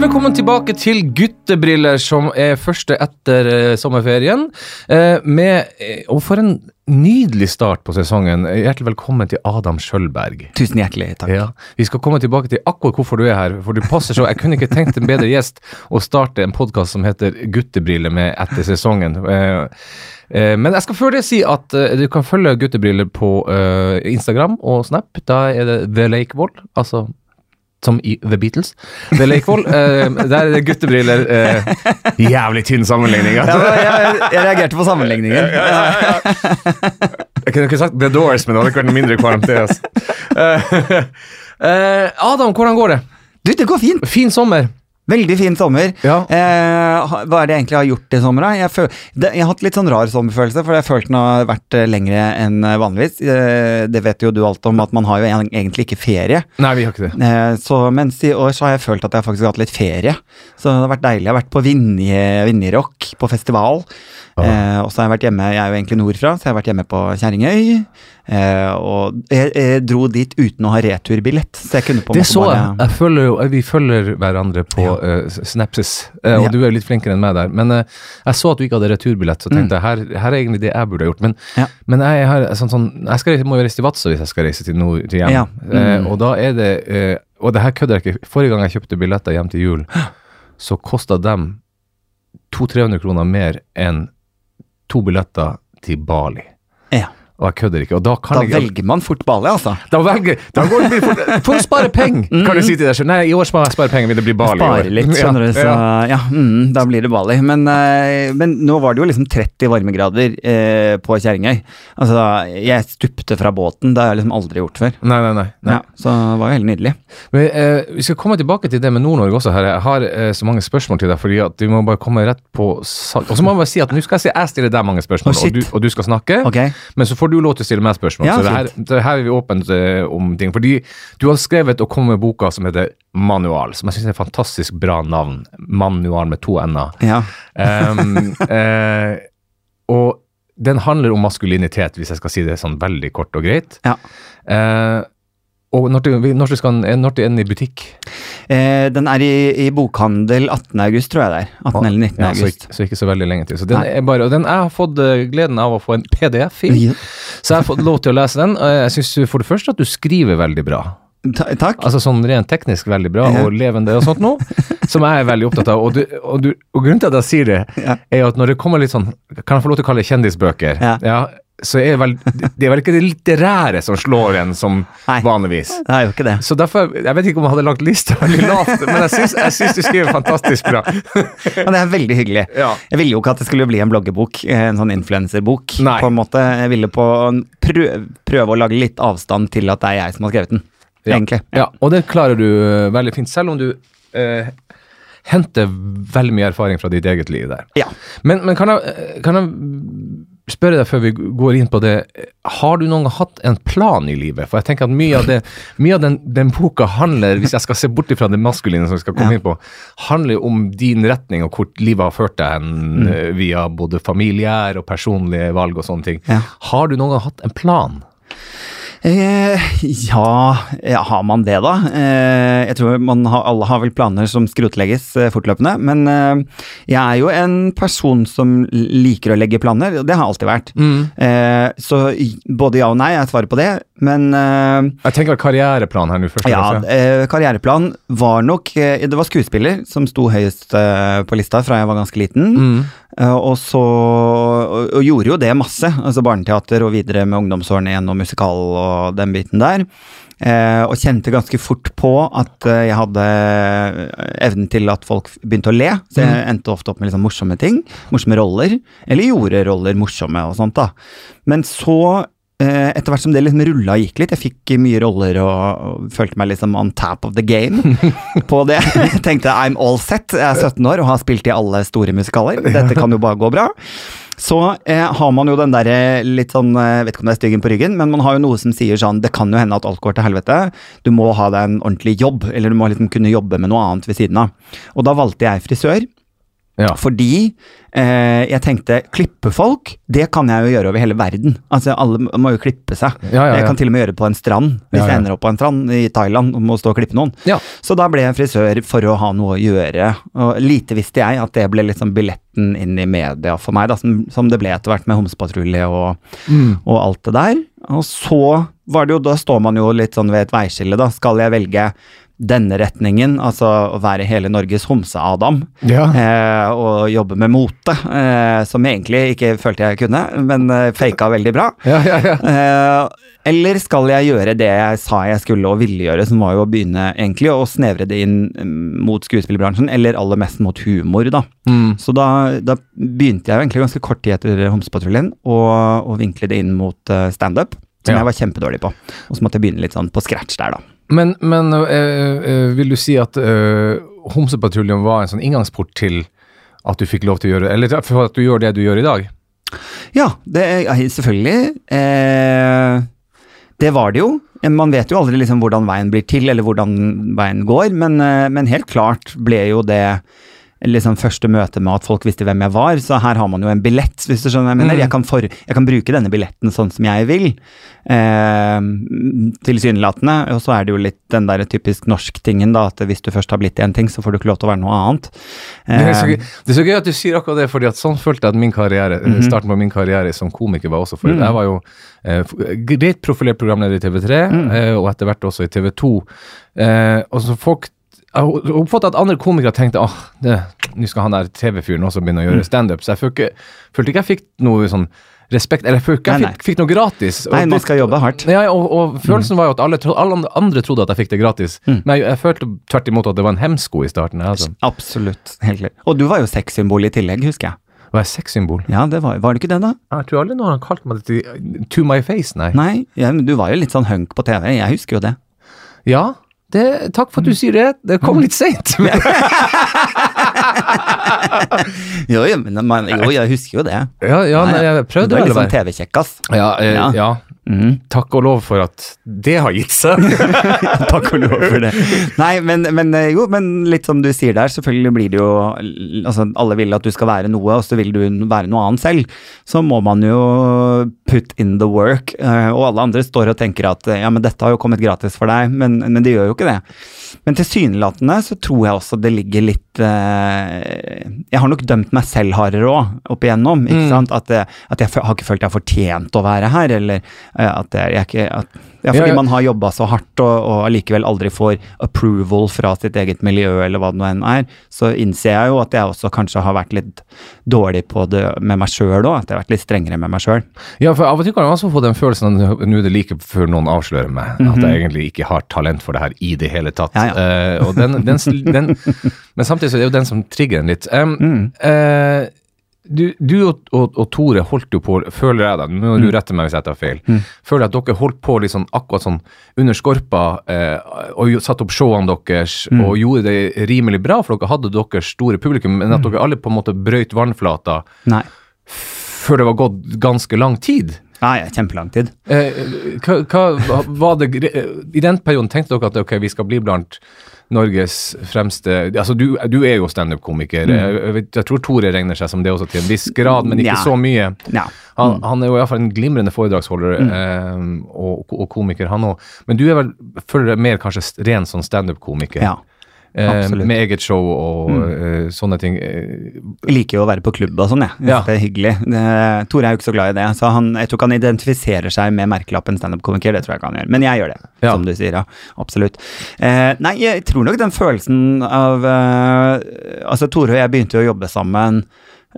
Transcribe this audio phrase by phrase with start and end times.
[0.00, 4.46] Hjertelig velkommen tilbake til Guttebriller, som er første etter eh, sommerferien.
[4.88, 6.54] Eh, med, eh, og for en
[6.88, 8.46] nydelig start på sesongen.
[8.48, 10.46] Hjertelig velkommen til Adam Sjølberg.
[10.56, 11.34] Tusen hjertelig takk.
[11.34, 14.24] Ja, Vi skal komme tilbake til akkurat hvorfor du er her, for du passer så
[14.24, 15.60] Jeg kunne ikke tenkt en bedre gjest
[15.92, 19.20] å starte en podkast som heter Guttebriller med etter sesongen.
[19.20, 19.68] Eh,
[20.32, 23.44] eh, men jeg skal før det si at eh, du kan følge Guttebriller på
[24.08, 25.26] Instagram og Snap.
[25.28, 27.10] Da er det The Lake Wall, altså
[27.84, 28.74] som i The Beatles.
[29.10, 29.62] ved Lakevoll.
[29.66, 31.22] eh, der er guttebriller.
[31.28, 31.70] eh,
[32.30, 33.34] jævlig tynn sammenligning.
[33.34, 33.72] Ja, Altså.
[33.74, 35.44] jeg, jeg reagerte på sammenligningen.
[37.46, 39.48] Jeg kunne ikke sagt The Doors, men det hadde ikke vært noe mindre kvalmt.
[39.48, 39.80] Altså.
[40.36, 40.60] Eh,
[41.66, 42.98] eh, Adam, hvordan går det?
[43.46, 44.04] Du, det går fint.
[44.08, 44.68] Fin sommer.
[45.10, 45.92] Veldig fin sommer.
[46.06, 46.20] Ja.
[46.30, 48.46] Eh, hva er det jeg egentlig har gjort i sommer?
[48.60, 51.48] Jeg, føl det, jeg har hatt litt sånn rar sommerfølelse, for jeg følte den har
[51.50, 53.20] vært eh, lengre enn eh, vanligvis.
[53.24, 56.44] Eh, det vet jo du alt om, at man har jo en- egentlig ikke ferie.
[56.62, 57.14] Nei, vi har ikke det.
[57.26, 59.74] Eh, så mens i år så har jeg følt at jeg faktisk har hatt litt
[59.74, 60.16] ferie.
[60.60, 61.26] Så det har vært deilig.
[61.26, 63.84] Jeg har vært på Vinje- Vinjerock, på festival.
[64.40, 66.58] Eh, og så har jeg vært hjemme, jeg er jo egentlig nordfra, så jeg har
[66.62, 67.86] vært hjemme på Kjerringøy.
[68.30, 72.20] Eh, og jeg, jeg dro dit uten å ha returbillett, så jeg kunne på en
[72.20, 75.90] Det måte så bare jeg følger jo, vi følger hverandre på eh, Snapses,
[76.22, 76.52] uh, og Ja.
[76.54, 77.48] du er litt flinkere enn meg der.
[77.50, 77.80] Men uh,
[78.28, 80.70] jeg så at du ikke hadde returbillett, så tenkte jeg her, her er egentlig det
[80.70, 81.24] jeg burde ha gjort.
[81.26, 81.58] Men, Mm.
[81.58, 81.66] Ja.
[81.90, 84.46] men jeg, har, sånn, sånn, jeg skal, må jo reise til Vadsø hvis jeg skal
[84.46, 85.34] reise til, nord, til hjem.
[85.34, 85.44] Ja.
[85.66, 86.06] Eh, Mm.
[86.12, 88.26] og da er det eh, Og det her kødder jeg ikke.
[88.28, 89.84] Forrige gang jeg kjøpte billetter hjem til jul,
[90.60, 91.62] så kosta dem
[92.54, 94.08] 200-300 kroner mer enn
[94.90, 96.44] to billetter til Bali.
[96.92, 97.08] Ja.
[97.40, 98.00] Og jeg kødder ikke.
[98.04, 99.72] Da kan Da jeg velger man fort Bali, altså.
[99.92, 102.84] da velger Da går det blir fort For å spare penger, kan du si til
[102.84, 103.08] deg selv.
[103.10, 104.66] Nei, i år sparer jeg spare penger, vil det bli Bali i år.
[104.66, 105.52] Sparer litt, skjønner du.
[105.56, 105.76] Så Ja,
[106.10, 107.38] ja, mm, da blir det Bali.
[107.44, 111.62] Men, eh, men nå var det jo liksom 30 varmegrader eh, på Kjerringøy.
[111.96, 112.26] Altså,
[112.60, 113.94] jeg stupte fra båten.
[113.96, 114.94] Det har jeg liksom aldri gjort før.
[115.00, 115.46] Nei, nei, nei.
[115.64, 115.78] nei.
[115.78, 116.94] Ja, så det var jo helt nydelig.
[117.32, 119.54] Men, eh, vi skal komme tilbake til det med Nord-Norge også.
[119.56, 119.70] her.
[119.72, 122.42] Jeg har eh, så mange spørsmål til deg, fordi at vi må bare komme rett
[122.56, 123.30] på sak.
[123.30, 125.02] Og så må jeg bare si at nå skal jeg si jeg stiller deg mange
[125.04, 126.42] spørsmål, oh, og, du, og du skal snakke.
[126.50, 126.74] Okay.
[126.96, 128.28] Men så får du lov til å stille meg spørsmål.
[128.28, 130.54] Ja, så det her, det her er vi åpne eh, om ting.
[130.54, 130.76] Fordi
[131.22, 134.20] du har skrevet og kommet med boka som heter Manual, som jeg syns er et
[134.20, 135.42] fantastisk bra navn.
[135.58, 136.96] Manual med to n-er.
[137.04, 137.22] Ja.
[137.54, 139.16] Um, eh,
[139.90, 140.20] og
[140.60, 143.80] den handler om maskulinitet, hvis jeg skal si det sånn veldig kort og greit.
[143.86, 143.96] Ja.
[144.44, 145.00] Eh,
[145.72, 147.84] og når, skal, når til er den i butikk?
[148.50, 149.32] Eh, den er i,
[149.66, 150.80] i bokhandel 18.
[150.82, 151.52] august, tror jeg det er.
[151.70, 151.86] 18.
[151.86, 152.16] eller 19.
[152.24, 152.64] Ja, så, august.
[152.66, 153.60] ikke, så ikke så veldig lenge til.
[153.60, 153.92] Så den Nei.
[154.00, 156.72] er bare, og den, jeg har fått eh, gleden av å få en PDF i,
[156.88, 156.96] Ja.
[157.42, 158.56] så jeg har fått lov til å lese den.
[158.58, 160.80] Jeg syns for det første at du skriver veldig bra.
[161.36, 161.82] Ta, takk.
[161.84, 164.40] Altså sånn rent teknisk veldig bra, og levende og sånt noe,
[164.90, 165.82] som jeg er veldig opptatt av.
[165.84, 167.98] Og, du, og, du, og grunnen til at jeg sier det, Ja.
[168.10, 169.10] er jo at når det kommer litt sånn
[169.44, 170.80] Kan jeg få lov til å kalle det kjendisbøker?
[170.80, 170.94] Ja.
[171.04, 171.20] Ja.
[171.62, 172.14] Så er vel,
[172.56, 175.18] det er vel ikke det litterære som slår en som Nei.
[175.24, 175.72] vanligvis.
[175.86, 176.36] Det er jo ikke det.
[176.46, 179.76] Så derfor, Jeg vet ikke om jeg hadde lagt lista veldig lavt, men jeg syns,
[179.76, 180.82] du skriver fantastisk bra.
[180.86, 182.46] Og det er veldig hyggelig.
[182.56, 182.72] Ja.
[182.90, 185.78] Jeg ville jo ikke at det skulle bli en bloggebok, en sånn influenserbok.
[185.80, 186.42] På en måte.
[186.62, 187.06] Jeg ville på
[187.62, 190.64] prøve, prøve å lage litt avstand til at det er jeg som har skrevet den.
[191.04, 191.14] Ja.
[191.16, 191.40] Egentlig.
[191.56, 193.70] Ja, og det klarer du eh, veldig fint, selv om du
[194.16, 194.50] eh,
[195.30, 197.64] henter veldig mye erfaring fra ditt eget liv der.
[197.78, 197.88] Ja.
[198.26, 199.48] Men, men kan, jeg, eh, kan jeg
[200.54, 201.94] spørre deg før vi går inn på det,
[202.60, 204.48] har du noen gang hatt en plan i livet?
[204.50, 205.38] For jeg tenker at mye av, det,
[205.78, 208.96] mye av den, den boka handler, hvis jeg skal se bort fra det maskuline som
[208.98, 209.38] vi skal komme Ja.
[209.40, 209.56] inn på,
[210.10, 213.06] handler om din retning og hvor livet har ført deg hen Mm.
[213.12, 216.20] eh, via både familiær og personlige valg og sånne ting.
[216.28, 216.40] Ja.
[216.70, 218.02] Har du noen gang hatt en plan?
[219.02, 221.72] Eh, ja, ja, har man det da?
[221.88, 226.42] Eh, jeg tror man har, alle har vel planer som skrotlegges eh, fortløpende, men eh,
[226.92, 230.74] jeg er jo en person som liker å legge planer, og det har alltid vært.
[230.76, 232.02] Eh, så
[232.44, 233.70] både ja og nei er svaret på det,
[234.04, 236.48] men uh, Jeg tenker karriereplan her nå først.
[236.48, 237.90] ja, eh, karriereplan
[238.20, 242.20] var nok uh, Det var skuespiller som sto høyest på lista fra jeg var ganske
[242.20, 242.48] liten.
[242.56, 242.80] Mm.
[243.34, 245.88] Og så og, og gjorde jo det masse.
[245.88, 249.84] Altså barneteater og videre med ungdomsårene igjen og musikal og den biten der.
[250.86, 253.26] Og kjente ganske fort på at jeg hadde
[254.46, 255.90] evnen til at folk begynte å le.
[256.12, 257.82] Så jeg endte ofte opp med liksom morsomme ting.
[258.14, 258.78] Morsomme roller.
[259.10, 260.92] Eller gjorde roller morsomme og sånt, da.
[261.50, 262.28] Men så
[262.66, 266.14] etter hvert som det liksom rulla og gikk litt, jeg fikk mye roller og, og
[266.14, 267.80] følte meg liksom on tap of the game
[268.50, 268.80] på det.
[268.94, 272.14] Jeg tenkte I'm all set, jeg er 17 år og har spilt i alle store
[272.16, 272.60] musikaler.
[272.78, 273.68] Dette kan jo bare gå bra.
[274.40, 274.56] Så
[274.88, 277.64] eh, har man jo den derre litt sånn jeg Vet ikke om det er styggen
[277.64, 279.84] på ryggen, men man har jo noe som sier sånn Det kan jo hende at
[279.88, 280.56] alt går til helvete.
[281.04, 283.82] Du må ha deg en ordentlig jobb, eller du må liksom kunne jobbe med noe
[283.90, 284.78] annet ved siden av.
[284.96, 286.08] Og da valgte jeg frisør.
[286.80, 286.94] Ja.
[286.98, 287.30] Fordi
[287.92, 291.56] eh, jeg tenkte klippe folk, det kan jeg jo gjøre over hele verden.
[291.74, 293.16] Altså Alle må jo klippe seg.
[293.30, 295.34] Ja, ja, Jeg kan til og med gjøre det på en strand, hvis jeg ender
[295.36, 297.34] opp på en strand i Thailand og må stå og klippe noen.
[297.48, 297.58] Ja.
[297.84, 300.12] Så da ble jeg frisør for å ha noe å gjøre.
[300.40, 303.96] Og lite visste jeg at det ble liksom billetten inn i media for meg, da,
[304.00, 306.16] som, som det ble etter hvert med Homsepatrulje og,
[306.50, 306.78] Mm.
[306.88, 307.58] og alt det der.
[307.90, 308.40] Og så
[308.90, 311.08] var det jo, da står man jo litt sånn ved et veiskille, da.
[311.14, 311.92] Skal jeg velge
[312.40, 316.06] denne retningen, altså å være hele Norges Homse-Adam, Ja.
[316.16, 321.28] eh, og jobbe med mote, eh, som egentlig ikke følte jeg kunne, men eh, faka
[321.34, 321.66] veldig bra.
[321.84, 322.38] Ja, ja, ja.
[322.40, 326.56] Eh, eller skal jeg gjøre det jeg sa jeg skulle og ville gjøre, som var
[326.56, 330.80] jo å begynne egentlig å snevre det inn mm, mot skuespillerbransjen, eller aller mest mot
[330.86, 331.44] humor, da.
[331.68, 331.98] Mm.
[332.00, 336.72] Så da, da begynte jeg egentlig ganske kort tid etter Homsepatruljen å vinkle det inn
[336.76, 338.20] mot uh, standup, som Ja.
[338.20, 338.92] jeg var kjempedårlig på.
[339.28, 340.80] Og så måtte jeg begynne litt sånn på scratch der, da.
[341.10, 343.98] Men, men øh, øh, vil du si at øh,
[344.30, 346.22] Homsepatruljen var en sånn inngangsport til
[346.86, 349.00] at du fikk lov til å gjøre Eller for at du gjør det du gjør
[349.00, 349.26] i dag?
[350.16, 350.64] Ja, det
[351.12, 351.74] selvfølgelig.
[351.92, 353.02] Eh,
[353.80, 354.30] det var det jo.
[354.68, 356.96] Man vet jo aldri liksom hvordan veien blir til, eller hvordan
[357.38, 358.18] veien går, men,
[358.52, 360.20] men helt klart ble jo det
[360.86, 363.68] liksom første møte med at folk visste hvem jeg var, så her har man jo
[363.68, 364.94] en billett, hvis du skjønner hva jeg mener.
[364.96, 365.00] Mm.
[365.02, 367.50] Jeg, kan for, jeg kan bruke denne billetten sånn som jeg vil,
[368.08, 368.80] eh,
[369.66, 370.36] tilsynelatende.
[370.54, 373.52] Og så er det jo litt den der typisk norsk-tingen, da, at hvis du først
[373.52, 375.30] har blitt en ting, så får du ikke lov til å være noe annet.
[375.86, 377.88] Det er, så Eh, gøy, det er så gøy at du sier akkurat det, fordi
[377.90, 379.42] at sånn følte jeg at min karriere, Mhm.
[379.46, 381.18] starten på min karriere som komiker var også.
[381.18, 381.38] For Mm.
[381.40, 381.80] jeg var jo
[382.24, 382.42] eh,
[382.84, 384.70] greit profilert programleder i TV3, Mm.
[384.72, 386.22] eh, og etter hvert også i TV2.
[386.76, 387.88] Eh, og så folk
[388.34, 390.60] jeg oppfatta at andre komikere tenkte åh, det-
[390.94, 392.52] nå skal han der TV-fyren også begynne å Mm.
[392.54, 393.00] gjøre standup.
[393.02, 393.50] Så jeg følte ikke,
[393.94, 395.08] følte ikke jeg fikk noe sånn
[395.50, 397.46] respekt, eller jeg følte ikke jeg fikk, fikk noe gratis.
[397.48, 398.44] Og Nei, man skal jobbe hardt.
[398.46, 401.40] ja, og, og følelsen var jo at alle, alle andre trodde at jeg fikk det
[401.40, 401.80] gratis.
[401.88, 402.02] Mm.
[402.06, 404.40] Men jeg, jeg følte tvert imot at det var en hemsko i starten.
[404.42, 404.68] Altså.
[404.82, 405.56] Absolutt.
[405.62, 405.92] Helt klart.
[406.06, 407.74] Og du var jo sexsymbol i tillegg, husker jeg.
[408.12, 408.84] Var jeg sexsymbol?
[408.88, 409.94] Ja, det var, var det ikke det, da?
[410.14, 412.70] Jeg tror aldri noen har kalt meg det til To my face, nei.
[412.74, 415.34] Nei, ja, men du var jo litt sånn hunk på TV, jeg husker jo det.
[416.06, 416.34] Ja,
[416.74, 416.86] det,
[417.16, 417.86] takk for at du sier det.
[418.06, 418.96] Det kom litt seint.
[422.30, 424.00] Jo, jo, men jo, jeg husker jo det.
[424.22, 426.34] Ja, ja, nei, jeg Du prøvde vel litt å sånn TV-kjekkas.
[426.54, 427.08] ja, eh, Ja.
[427.16, 427.30] ja.
[427.70, 428.00] Mm.
[428.10, 430.18] Takk og lov for at det har gitt seg.
[431.12, 431.92] Takk og lov for det.
[432.40, 435.50] Nei, men, men eh, jo, men litt som du sier der, selvfølgelig blir det jo
[436.26, 438.20] Altså, alle vil at du skal være noe, og så vil du
[438.50, 439.36] være noe annet selv.
[439.68, 440.40] Så må man jo
[441.30, 444.42] put in the work, eh, og alle andre står og tenker at eh, ja, men
[444.42, 446.78] dette har jo kommet gratis for deg, men, men det gjør jo ikke det.
[447.46, 451.22] Men tilsynelatende så tror jeg også det ligger litt eh,
[451.52, 453.86] Jeg har nok dømt meg selv hardere òg, opp igjennom.
[453.86, 454.08] ikke Mm.
[454.10, 454.32] sant?
[454.34, 457.22] At, eh, at jeg har ikke følt jeg har fortjent å være her, eller
[457.54, 461.24] at jeg, jeg ikke at, ja, fordi man har jobba så hardt og, og allikevel
[461.24, 465.54] aldri får approval fra sitt eget miljø, eller hva det nå enn er, så innser
[465.54, 467.22] jeg jo at jeg også kanskje har vært litt
[467.70, 469.38] dårlig på det med meg sjøl òg.
[469.40, 470.62] At jeg har vært litt strengere med meg sjøl.
[471.02, 473.14] Ja, for av og til kan jeg også få den følelsen at nå er det
[473.14, 476.54] like før noen avslører meg, at jeg egentlig ikke har talent for det her i
[476.60, 477.14] det hele tatt.
[477.16, 477.48] Ja, Ja,
[477.80, 478.38] Uh, den, den,
[478.72, 478.86] den,
[479.56, 481.06] men samtidig så er det jo den som trigger en litt.
[481.12, 481.72] Um, Mm.
[481.80, 482.48] eh,
[483.12, 486.22] du, du og, og, og Tore holdt jo på, føler jeg da, nå må Mm.
[486.22, 487.18] du rette meg hvis jeg tar feil,
[487.66, 489.40] føler jeg at dere holdt på sånn akkurat sånn
[489.76, 490.98] under skorpa eh,
[491.34, 493.04] og satte opp showene deres Mm.
[493.04, 496.14] og gjorde det rimelig bra, for dere hadde deres store publikum, men Mm.
[496.14, 498.42] at dere alle på en måte brøyt vannflata Nei.
[498.86, 501.18] før det var gått ganske lang tid.
[501.40, 502.30] Nei, kjempelang tid.
[502.46, 502.70] Eh,
[503.24, 504.50] hva, hva var det
[505.14, 507.18] I den perioden tenkte dere at ok, vi skal bli blant
[507.70, 510.90] Norges fremste Altså, du, du er jo standup-komiker.
[510.90, 513.78] Jeg, jeg, jeg tror Tore regner seg som det også til en viss grad, men
[513.78, 514.00] ikke Ja.
[514.02, 514.48] så mye.
[514.74, 514.88] Ja.
[515.20, 519.40] Han, han er jo iallfall en glimrende foredragsholder eh, og, og komiker, han òg.
[519.68, 520.12] Men du er vel,
[520.48, 522.62] føler deg mer kanskje ren sånn standup-komiker?
[522.64, 522.76] ja.
[523.34, 523.86] Absolutt.
[523.86, 525.94] med eget show og eh, sånne ting.
[526.00, 528.10] Jeg liker jo å være på klubb og sånn, jeg.
[528.20, 528.40] Jeg Ja.
[528.46, 528.94] Det er hyggelig.
[529.06, 529.22] Det,
[529.70, 532.10] Tore er jo ikke så glad i det, så han, jeg tror ikke han identifiserer
[532.10, 533.52] seg med merkelappen standup-komiker.
[533.54, 534.10] Det tror jeg ikke han gjør.
[534.16, 534.92] Men jeg gjør det, Ja.
[534.96, 535.32] som du sier.
[535.32, 535.44] ja.
[535.78, 536.18] Absolutt.
[536.58, 541.22] Eh, nei, jeg tror nok den følelsen av eh, Altså, Tore og jeg begynte jo
[541.22, 542.04] å jobbe sammen.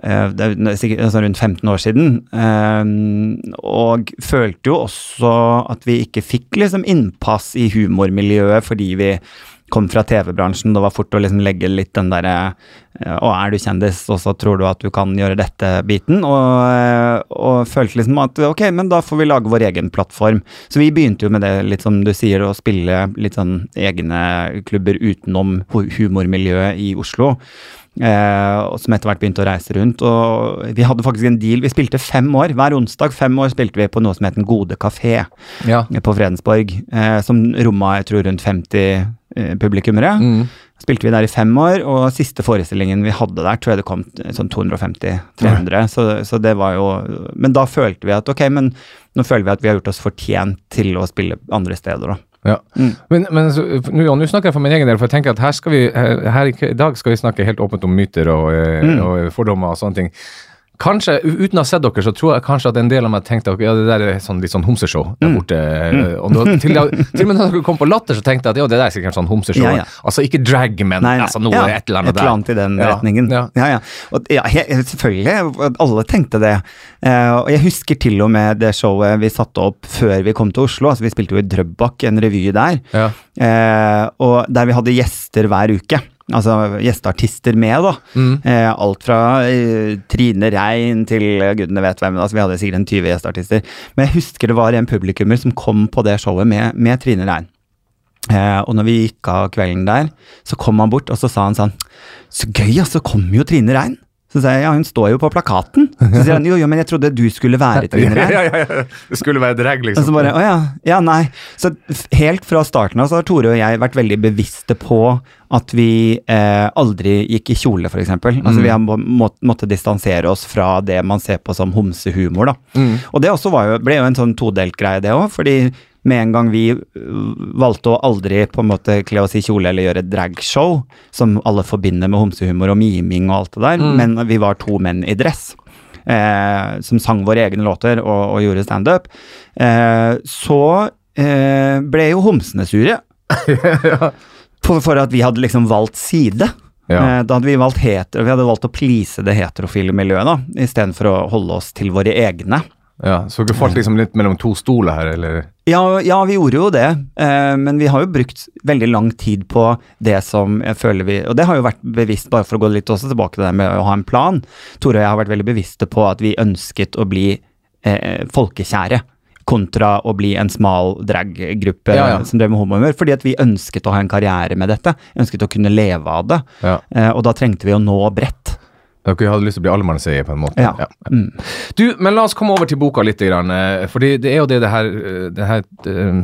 [0.03, 2.07] eh, Det er sikkert altså rundt 15 år siden.
[2.33, 5.33] eh, og følte jo også
[5.69, 9.11] at vi ikke fikk liksom innpass i humormiljøet fordi vi
[9.73, 10.75] kom fra TV-bransjen.
[10.75, 12.53] Det var fort å liksom legge litt den derre
[12.93, 16.21] Å, er du kjendis, og så tror du at du kan gjøre dette-biten.
[16.21, 20.43] Og, og følte liksom at ok, men da får vi lage vår egen plattform.
[20.69, 24.21] Så vi begynte jo med det, litt som du sier, å spille litt sånn egne
[24.69, 27.33] klubber utenom humormiljøet i Oslo.
[28.01, 30.01] Eh, og som etter hvert begynte å reise rundt.
[30.01, 31.61] Og vi hadde faktisk en deal.
[31.61, 32.55] Vi spilte fem år.
[32.57, 35.25] Hver onsdag fem år spilte vi på noe som het Den gode kafé
[35.67, 35.83] Ja.
[35.85, 36.73] på Fredensborg.
[36.91, 39.05] Eh, som romma jeg tror rundt 50
[39.37, 40.17] eh, publikummere.
[40.19, 40.49] Mm.
[40.83, 43.85] Spilte vi der i fem år, og siste forestillingen vi hadde der, tror jeg det
[43.87, 44.03] kom
[44.35, 45.87] sånn 250-300.
[45.87, 48.73] Så, så det var jo Men da følte vi at ok, men
[49.15, 52.17] nå føler vi at vi har gjort oss fortjent til å spille andre steder, da.
[52.45, 52.57] Ja.
[52.75, 52.89] Mm.
[53.09, 55.39] Men, men så, nå, nå snakker jeg for min egen del, for jeg tenker at
[55.39, 58.49] her, skal vi, her, her i dag skal vi snakke helt åpent om myter og,
[58.53, 58.99] eh, Mm.
[58.99, 60.09] og fordommer og sånne ting.
[60.81, 63.23] Kanskje, uten å ha sett dere, så tror jeg kanskje at en del av meg
[63.23, 65.35] tenkte at ja, det der er sånn, litt sånn homseshow der Mm.
[65.37, 65.53] borte.
[65.59, 68.55] eh, Og da, til, til og med da dere kom på Latter, så tenkte jeg
[68.55, 69.63] at ja, det der er sikkert sånn homseshow.
[69.69, 69.85] Ja, ja.
[70.03, 71.27] Altså ikke drag, men Nei, nei.
[71.27, 72.17] altså noe, et eller annet der.
[72.17, 73.29] et eller annet i den retningen.
[73.31, 73.43] ja.
[73.55, 73.79] Ja.
[74.11, 75.75] Og, selvfølgelig.
[75.79, 76.55] Alle tenkte det.
[77.05, 80.51] Eh, og jeg husker til og med det showet vi satte opp før vi kom
[80.51, 80.89] til Oslo.
[80.89, 82.81] altså Vi spilte jo i Drøbak, en revy der.
[82.93, 83.09] Ja.
[83.39, 86.01] Eh, og der vi hadde gjester hver uke.
[86.31, 87.93] Altså gjesteartister med, da.
[88.15, 88.35] Mm.
[88.47, 92.15] Eh, alt fra eh, Trine Rein til gudene vet hvem.
[92.15, 93.73] Altså, vi hadde sikkert en 20 gjesteartister.
[93.95, 97.27] Men jeg husker det var en publikummer som kom på det showet med, med Trine
[97.27, 97.49] Rein.
[98.31, 100.07] Eh, og når vi gikk av kvelden der,
[100.47, 101.73] så kom han bort og så sa han sånn
[102.31, 103.97] Så gøy, altså, kommer jo Trine Rein.
[104.33, 105.91] Så sier jeg ja, hun står jo på plakaten.
[106.01, 108.31] Så sier han jo, jo, men jeg trodde du skulle være Trine Rein.
[108.33, 108.83] Ja, ja, ja.
[109.11, 110.07] Det skulle være drag, Og liksom.
[110.07, 110.55] så bare, å ja,
[110.89, 111.19] ja, nei.
[111.61, 111.69] Så
[112.17, 114.99] helt fra starten av så har Tore og jeg vært veldig bevisste på
[115.53, 118.09] at vi eh, aldri gikk i kjole, f.eks.
[118.09, 118.63] Altså Mm.
[118.65, 122.55] vi har må, må, måttet distansere oss fra det man ser på som homsehumor, da.
[122.73, 122.95] Mm.
[123.13, 125.29] Og det også var jo, ble jo en sånn todelt greie, det òg.
[125.29, 125.59] Fordi
[126.03, 129.69] med en gang vi øh, valgte å aldri på en måte kle oss i kjole
[129.71, 130.81] eller gjøre dragshow,
[131.15, 133.95] som alle forbinder med homsehumor og miming og alt det der, Mm.
[134.01, 135.55] men vi var to menn i dress.
[136.05, 139.07] Eh, som sang våre egne låter og, og gjorde standup,
[139.55, 140.59] eh, så
[141.15, 142.97] eh, ble jo homsene sure.
[144.65, 146.49] for, for at vi hadde liksom valgt side.
[146.91, 146.99] Ja.
[146.99, 150.37] Eh, da hadde vi valgt hetero, vi hadde valgt å please det heterofile miljøet, da,
[150.67, 152.59] istedenfor å holde oss til våre egne.
[153.03, 153.17] Ja.
[153.29, 155.41] Så dere falt liksom litt mellom to stoler her, eller?
[155.67, 156.87] Ja, ja, vi gjorde jo det,
[157.19, 159.65] eh, men vi har jo brukt veldig lang tid på
[160.03, 162.71] det som jeg føler vi Og det har jo vært bevisst, bare for å gå
[162.73, 164.41] litt også tilbake til det med å ha en plan.
[164.79, 167.27] Tore og jeg har vært veldig bevisste på at vi ønsket å bli
[167.83, 169.01] eh, folkekjære.
[169.43, 172.19] Kontra å bli en smal draggruppe Ja, ja.
[172.23, 172.95] som drev med homohumør.
[172.95, 174.93] Fordi at vi ønsket å ha en karriere med dette.
[175.19, 176.37] Ønsket å kunne leve av det.
[176.63, 176.77] Ja.
[176.95, 178.55] Eh, og da trengte vi å nå bredt.
[179.03, 180.63] Dere hadde lyst til å bli allemannseie, på en måte?
[180.63, 180.87] Ja.
[181.11, 181.27] Mm.
[181.75, 183.21] Du, men la oss komme over til boka litt.
[183.23, 186.21] Eh, fordi det er jo det det her, eh, det her eh,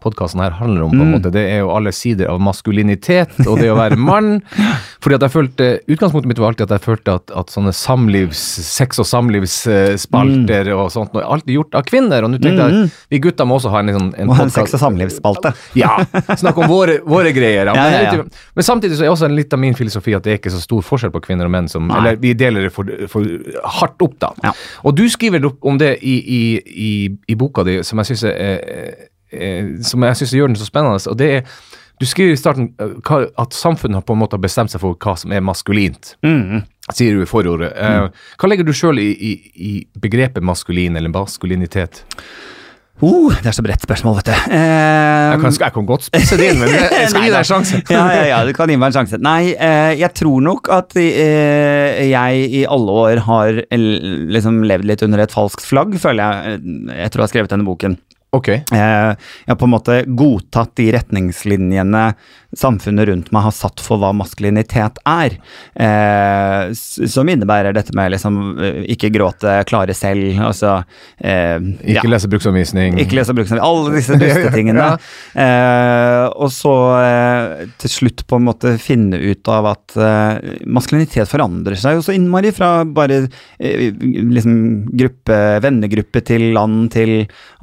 [0.00, 0.90] podkasten her handler om.
[0.90, 1.14] på en Mm.
[1.18, 1.30] måte.
[1.32, 4.42] Det er jo alle sider av maskulinitet og det å være mann.
[5.00, 8.38] fordi at jeg følte, Utgangspunktet mitt var alltid at jeg følte at, at sånne samlivs,
[8.64, 10.78] sex- og samlivsspalter Mm.
[10.78, 12.24] og sånt, er alltid gjort av kvinner.
[12.24, 14.50] Og nå tenkte jeg vi gutter må også ha en, liksom, en Og ha en
[14.50, 15.54] sex- og samlivsspalte.
[15.82, 15.96] ja,
[16.36, 17.66] Snakke om våre, våre greier.
[17.66, 17.74] Ja.
[17.74, 18.24] Men, ja, ja.
[18.56, 20.82] men samtidig så er også litt av min filosofi at det er ikke så stor
[20.86, 21.68] forskjell på kvinner og menn.
[21.70, 23.24] Som, eller vi deler det for, for
[23.80, 24.32] hardt opp, da.
[24.44, 24.52] Ja.
[24.84, 26.90] Og du skriver om det i, i, i,
[27.28, 29.09] i boka di, som jeg syns er,
[29.86, 31.00] som jeg synes gjør den så spennende.
[31.10, 31.44] og det er
[32.00, 35.12] du skriver i starten eh, at samfunnet har på en måte bestemt seg for hva
[35.20, 36.62] som er maskulint, Mm.
[36.96, 37.74] sier du i forordet.
[37.76, 38.08] Mm.
[38.40, 42.00] Hva legger du sjøl i, i, i begrepet maskulin eller maskulinitet?
[43.00, 44.32] Uh, det er så bredt spørsmål, vet du.
[44.32, 47.38] Eh, Jeg kan, jeg kan godt spisse det inn, men jeg jeg skal gi deg
[47.38, 47.78] en sjanse.
[47.96, 49.20] ja, ja, ja, du kan gi meg en sjanse.
[49.24, 53.84] Nei, eh, jeg tror nok at eh, jeg i alle år har eh,
[54.36, 56.60] liksom levd litt under et falskt flagg, føler jeg,
[56.92, 57.96] jeg etter å ha skrevet denne boken.
[58.30, 58.48] Ok.
[58.48, 62.04] Eh, jeg har på en måte godtatt de retningslinjene
[62.56, 65.36] samfunnet rundt meg har satt for hva maskulinitet er.
[65.74, 70.80] Eh, som innebærer dette med liksom eh, ikke gråte, klare selv, altså
[71.18, 72.12] eh, Ikke ja.
[72.14, 72.98] lese bruksanvisning.
[73.02, 73.64] Ikke lese bruksanvisning.
[73.66, 74.80] Alle disse dustetingene.
[74.90, 74.96] Ja.
[75.42, 81.28] eh, og så eh, til slutt på en måte finne ut av at eh, maskulinitet
[81.30, 83.22] forandrer seg jo så innmari fra bare
[83.60, 84.54] liksom
[84.98, 87.14] gruppe, vennegruppe til land til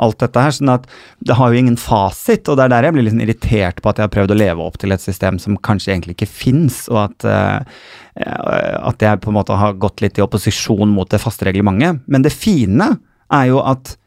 [0.04, 0.56] alt dette her.
[0.56, 0.88] Sånn at
[1.26, 4.00] det har jo ingen fasit, og det er der jeg blir liksom irritert på at
[4.02, 7.04] jeg har prøvd å leve opp til et system som kanskje egentlig ikke fins, og
[7.08, 7.78] at eh,
[8.18, 12.02] at jeg på en måte har gått litt i opposisjon mot det faste reglementet.
[12.10, 12.96] Men det fine
[13.34, 13.98] er jo at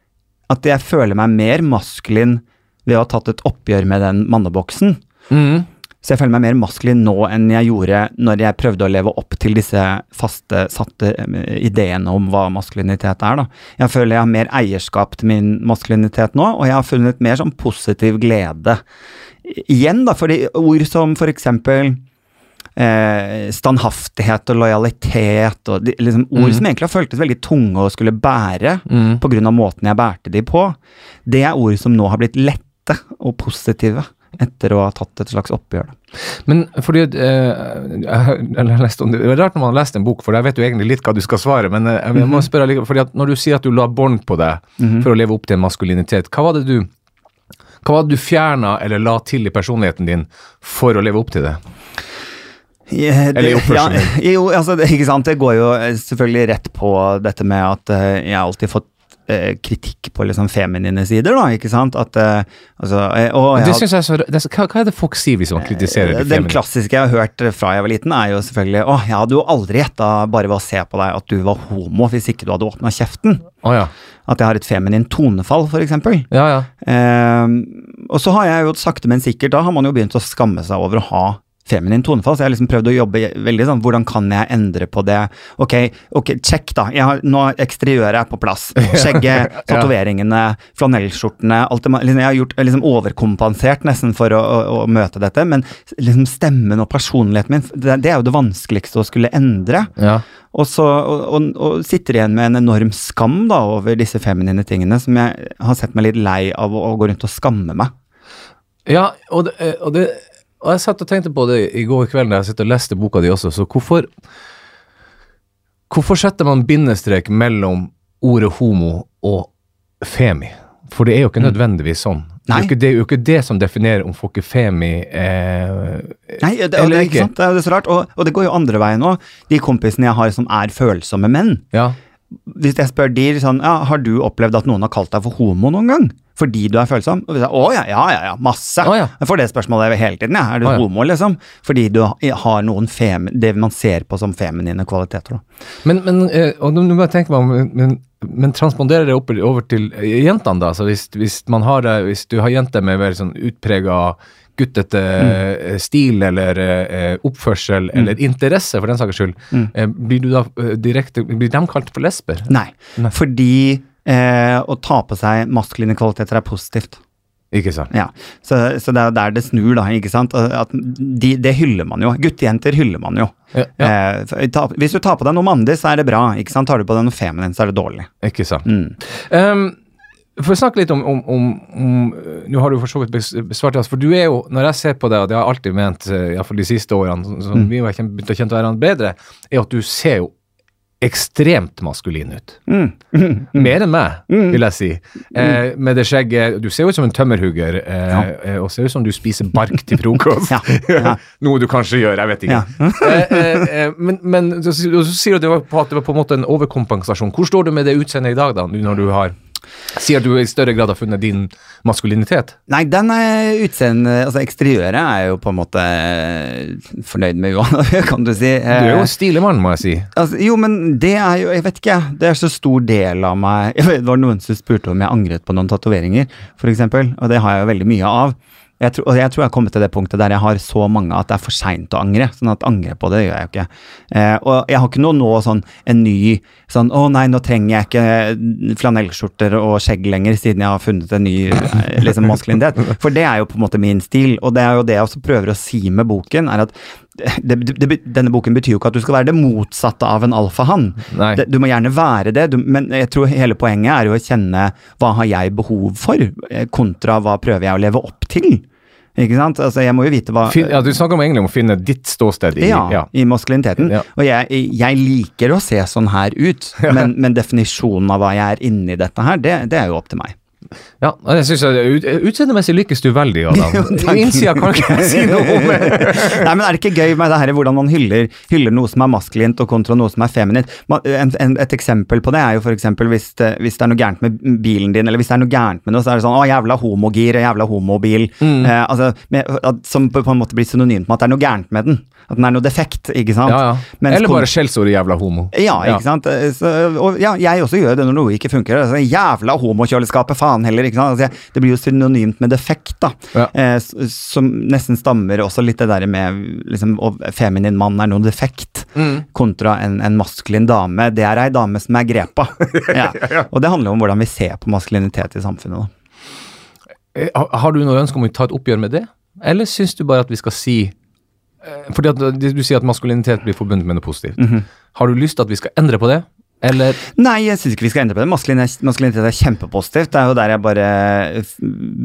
[0.50, 2.40] at jeg føler meg mer maskulin
[2.88, 4.96] ved å ha tatt et oppgjør med den manneboksen.
[5.30, 5.60] Mhm.
[6.00, 9.12] Så jeg føler meg mer maskulin nå enn jeg gjorde når jeg prøvde å leve
[9.20, 9.80] opp til disse
[10.16, 11.12] faste, satte
[11.60, 13.42] ideene om hva maskulinitet er.
[13.42, 13.44] da.
[13.82, 17.36] Jeg føler jeg har mer eierskap til min maskulinitet nå, og jeg har funnet mer
[17.40, 18.78] sånn positiv glede.
[19.66, 21.92] Igjen, da, fordi ord som for eksempel
[22.80, 26.54] eh, standhaftighet og lojalitet, og de, liksom ord mm.
[26.56, 29.20] som egentlig har føltes veldig tunge å skulle bære mm.
[29.20, 30.64] av måten jeg bærte de på,
[31.28, 34.06] det er ord som nå har blitt lette og positive
[34.38, 35.88] etter å ha tatt et slags oppgjør.
[36.50, 37.64] Men fordi eh,
[38.04, 40.36] jeg, har lest om det, det er rart når man har lest en bok, for
[40.36, 42.88] jeg vet jo egentlig litt hva du skal svare, men jeg, jeg må spørre allikevel,
[42.88, 44.64] fordi at når du sier at du la bånd på deg
[45.02, 46.78] for å leve opp til en maskulinitet, hva var det du
[47.80, 50.26] hva var det du fjerna eller la til i personligheten din
[50.60, 51.54] for å leve opp til det?
[52.90, 55.28] Ja, Eller i oppførselen Ja, jo, altså, ikke sant?
[55.28, 56.90] det går jo eh, selvfølgelig rett på
[57.22, 58.99] dette med at jeg jeg har alltid fått eh,
[59.64, 61.96] kritikk på liksom feminine sider, da, ikke sant?
[61.98, 62.42] At, eh,
[62.80, 65.40] altså, eh, og jeg Det synes jeg så, det hva, hva er det folk sier
[65.40, 68.40] hvis man kritiserer det Den klassiske jeg har hørt fra jeg var liten, er jo
[68.46, 71.36] selvfølgelig Å, jeg hadde jo aldri gjetta bare ved å se på deg at du
[71.46, 73.38] var homo hvis ikke du hadde åpna kjeften.
[73.66, 73.86] Oh, ja.
[74.30, 75.94] At jeg har et feminint tonefall, f.eks.
[76.32, 76.60] Ja, ja.
[76.86, 77.54] Eh,
[78.10, 80.64] og så har jeg jo sakte, men sikkert, da har man jo begynt å skamme
[80.66, 81.24] seg over å ha
[81.70, 84.88] feminin tonefall, så jeg har liksom prøvd å jobbe veldig sånn, hvordan kan jeg endre
[84.90, 85.20] på det?
[85.62, 85.76] Ok,
[86.20, 88.70] ok, check da, jeg har, nå er eksteriøret er på plass,
[89.02, 90.42] skjegget, tatoveringene,
[90.78, 95.22] flanellskjortene, alt det, liksom, jeg har gjort, liksom overkompensert nesten for å, å, å møte
[95.22, 95.64] dette, men
[95.98, 99.86] liksom stemmen og personligheten min, det, det er jo det vanskeligste å skulle endre.
[100.00, 100.20] ja.
[100.58, 104.64] Og så og, og, og sitter igjen med en enorm skam da over disse feminine
[104.66, 107.76] tingene, som jeg har sett meg litt lei av å, å gå rundt og skamme
[107.78, 107.94] meg.
[108.90, 110.08] Ja, og, det, eh, og, det,
[110.60, 112.96] og jeg satt og tenkte på det i går kveld da jeg satt og leste
[113.00, 114.08] boka di også, så hvorfor
[115.90, 117.88] Hvorfor setter man bindestrek mellom
[118.22, 119.48] ordet homo og
[120.06, 120.50] femi?
[120.94, 122.20] For det er jo ikke nødvendigvis sånn.
[122.46, 122.60] Det Nei.
[122.78, 125.98] det er jo ikke det som definerer om folk er femi eh,
[126.42, 127.34] Nei, det, eller det, ikke sant?
[127.38, 129.26] det er jo så rart, og, og det går jo andre veien òg.
[129.52, 131.90] De kompisene jeg har som er følsomme menn, Ja.
[132.58, 135.36] hvis jeg spør de sånn, ja, har du opplevd at noen har kalt deg for
[135.42, 136.08] homo noen gang?
[136.40, 137.24] Fordi du er følsom?
[137.26, 138.84] Og vi sier, Å ja, ja, ja, ja, masse.
[138.84, 139.08] Å, ja.
[139.20, 140.38] Jeg får det spørsmålet hele tiden.
[140.38, 140.46] Ja.
[140.56, 140.82] Er du Å, ja.
[140.82, 141.36] homo, liksom?
[141.66, 145.38] Fordi du har noen fem, det man ser på som feminine kvaliteter.
[145.38, 145.66] Da.
[145.90, 149.64] Men, men eh, og nå jeg tenke meg om, men, men transponderer det opp, over
[149.68, 150.74] til eh, jentene, da?
[150.76, 154.02] Så hvis, hvis, man har, det- hvis du har jenter med veldig sånn utprega
[154.60, 155.78] guttete mm.
[155.80, 160.74] stil eller eh, oppførsel eller interesse, for den saks skyld, eh, blir du da eh,
[160.80, 162.42] direkte Blir de kalt for lesber?
[162.52, 162.66] Nei,
[163.00, 163.12] Nei.
[163.14, 163.52] fordi
[164.08, 167.00] eh, å ta på seg maskuline kvaliteter er positivt.
[167.50, 167.90] Ikke sant?
[167.90, 168.04] Ja,
[168.46, 169.88] så, så det er der det snur, da.
[169.90, 170.34] ikke sant?
[170.38, 172.12] At de, det hyller man jo.
[172.22, 173.26] Guttejenter hyller man jo.
[173.56, 173.88] Ja, ja.
[174.22, 176.28] Eh, ta, hvis du tar på deg noe mandig, så er det bra.
[176.38, 176.70] ikke sant?
[176.70, 178.06] Tar du på deg noe feminin, så er det dårlig.
[178.30, 178.70] Ikke sant.
[178.70, 178.94] Mm.
[179.34, 179.64] Um,
[180.40, 183.10] for å snakke litt om, om, om, om uh, Nå har du for så vidt
[183.18, 185.42] bes- besvart det, for du er jo, når jeg ser på deg, og det har
[185.42, 187.66] jeg alltid ment, uh, iallfall de siste årene, som- mm.
[187.74, 189.16] vi har begynt å kjenne hverandre bedre,
[189.50, 190.30] er at du ser jo
[191.00, 192.54] ekstremt maskulin ut.
[192.68, 192.88] Mm.
[193.64, 194.90] Mer enn meg, vil jeg si.
[195.32, 198.56] Eh, med det skjegget Du ser jo ut som en tømmerhugger, eh, ja.
[198.60, 200.52] og ser ut som du spiser bark til frokost.
[200.60, 200.60] Ja,
[200.90, 201.14] ja.
[201.44, 202.60] Noe du kanskje gjør, jeg vet ikke.
[203.06, 206.00] Eh, eh, eh, men men så, så sier du at det var på at det
[206.00, 207.32] var på en måte en overkompensasjon.
[207.36, 209.32] Hvor står du med det utseendet i dag, da, når du har
[210.00, 211.46] Sier at du i større grad har funnet din
[211.86, 212.54] maskulinitet?
[212.72, 217.58] Nei, den er utseende Altså, eksteriøret er jeg jo på en måte eh, fornøyd med
[217.60, 218.52] uansett, kan du si.
[218.60, 219.94] Du er jo Eh, en stilig mann, må jeg si.
[220.20, 221.98] Altså, jo, men det er jo Jeg vet ikke.
[222.20, 225.10] Det er så stor del av meg vet, Det var noen som spurte om jeg
[225.10, 228.34] angret på noen tatoveringer, f.eks., og det har jeg jo veldig mye av.
[228.80, 230.86] Jeg tror, og jeg tror jeg har kommet til det punktet der jeg har så
[230.88, 232.30] mange at det er for seint å angre.
[232.36, 233.66] Sånn at angre på det gjør jeg jo ikke.
[234.16, 236.38] Eh, og jeg har ikke noe nå sånn en ny
[236.70, 241.12] sånn Å nei, nå trenger jeg ikke flanellskjorter og skjegg lenger, siden jeg har funnet
[241.12, 242.78] en ny eh, liksom maskulinitet.
[243.02, 245.08] For det er jo på en måte min stil, og det er jo det jeg
[245.08, 246.74] også prøver å si med boken, er at
[247.42, 250.24] det, det, det, denne boken betyr jo ikke at du skal være det motsatte av
[250.24, 250.90] en alfahann.
[251.50, 254.70] Du må gjerne være det, du, men jeg tror hele poenget er jo å kjenne
[255.02, 258.60] hva har jeg behov for, eh, kontra hva prøver jeg å leve opp til.
[259.18, 259.58] Ikke sant?
[259.62, 261.76] Altså, jeg må jo vite hva Fin, ja, du snakker om egentlig om å finne
[261.76, 263.04] ditt ståsted i ja, ja.
[263.10, 263.90] i maskuliniteten.
[263.92, 264.02] Ja.
[264.16, 268.56] Og jeg, jeg liker å se sånn her ut, men, men definisjonen av hva jeg
[268.56, 270.36] er inni dette her, det, det er jo opp til meg.
[271.02, 273.96] Ja, jeg synes ut, Utseendemessig lykkes du veldig, Adam.
[274.20, 275.66] Innsida kan ikke si noe om.
[276.46, 279.02] Nei, men Er det ikke gøy med det her hvordan man hyller, hyller noe som
[279.04, 280.70] er maskulint og kontra noe som er feminint?
[280.90, 284.38] Et eksempel på det er jo eksempel hvis det, hvis det er noe gærent med
[284.62, 286.46] bilen din, eller hvis det er noe gærent med noe, så er det sånn 'Å,
[286.48, 288.28] jævla homogir', 'jævla homobil'.
[288.40, 288.62] Mm.
[288.64, 291.34] Eh, altså, med, at, som på, på en måte blir synonymt med at det er
[291.34, 292.00] noe gærent med den.
[292.30, 293.50] At den er noe defekt, ikke sant?
[293.50, 293.96] Ja, ja.
[293.98, 295.48] Mens Eller bare skjellsordet 'jævla homo'.
[295.58, 296.26] Ja, ikke sant.
[296.30, 298.84] Eh, Så, og ja, jeg også gjør det når noe ikke funker.
[298.84, 300.84] Altså, jævla homokjøleskapet, faen heller.
[300.88, 301.20] ikke sant?
[301.20, 303.12] Altså, det blir jo synonymt med defekt, da.
[303.34, 303.46] Ja.
[303.54, 303.78] Eh,
[304.10, 306.96] som nesten stammer også litt det der med liksom,
[307.36, 309.20] feminin mann er noe defekt, Mm.
[309.32, 311.04] kontra en, en maskulin dame.
[311.14, 312.48] Det er ei dame som er grepa.
[312.90, 313.12] ja.
[313.52, 315.84] Og det handler om hvordan vi ser på maskulinitet i samfunnet.
[315.84, 315.86] da.
[317.14, 319.04] Eh, Har du noe ønske om å ta et oppgjør med det?
[319.46, 322.86] Eller syns du bare at vi skal si eh, Fordi at du du sier at
[322.86, 324.38] maskulinitet blir forbundet med noe positivt.
[324.42, 324.64] Mhm.
[324.98, 326.24] Har du lyst til at vi skal endre på det?
[326.60, 328.28] Eller Nei, jeg syns ikke vi skal endre på det.
[328.28, 330.10] Maskulinitet, er kjempepositivt.
[330.12, 330.88] Det er jo der jeg bare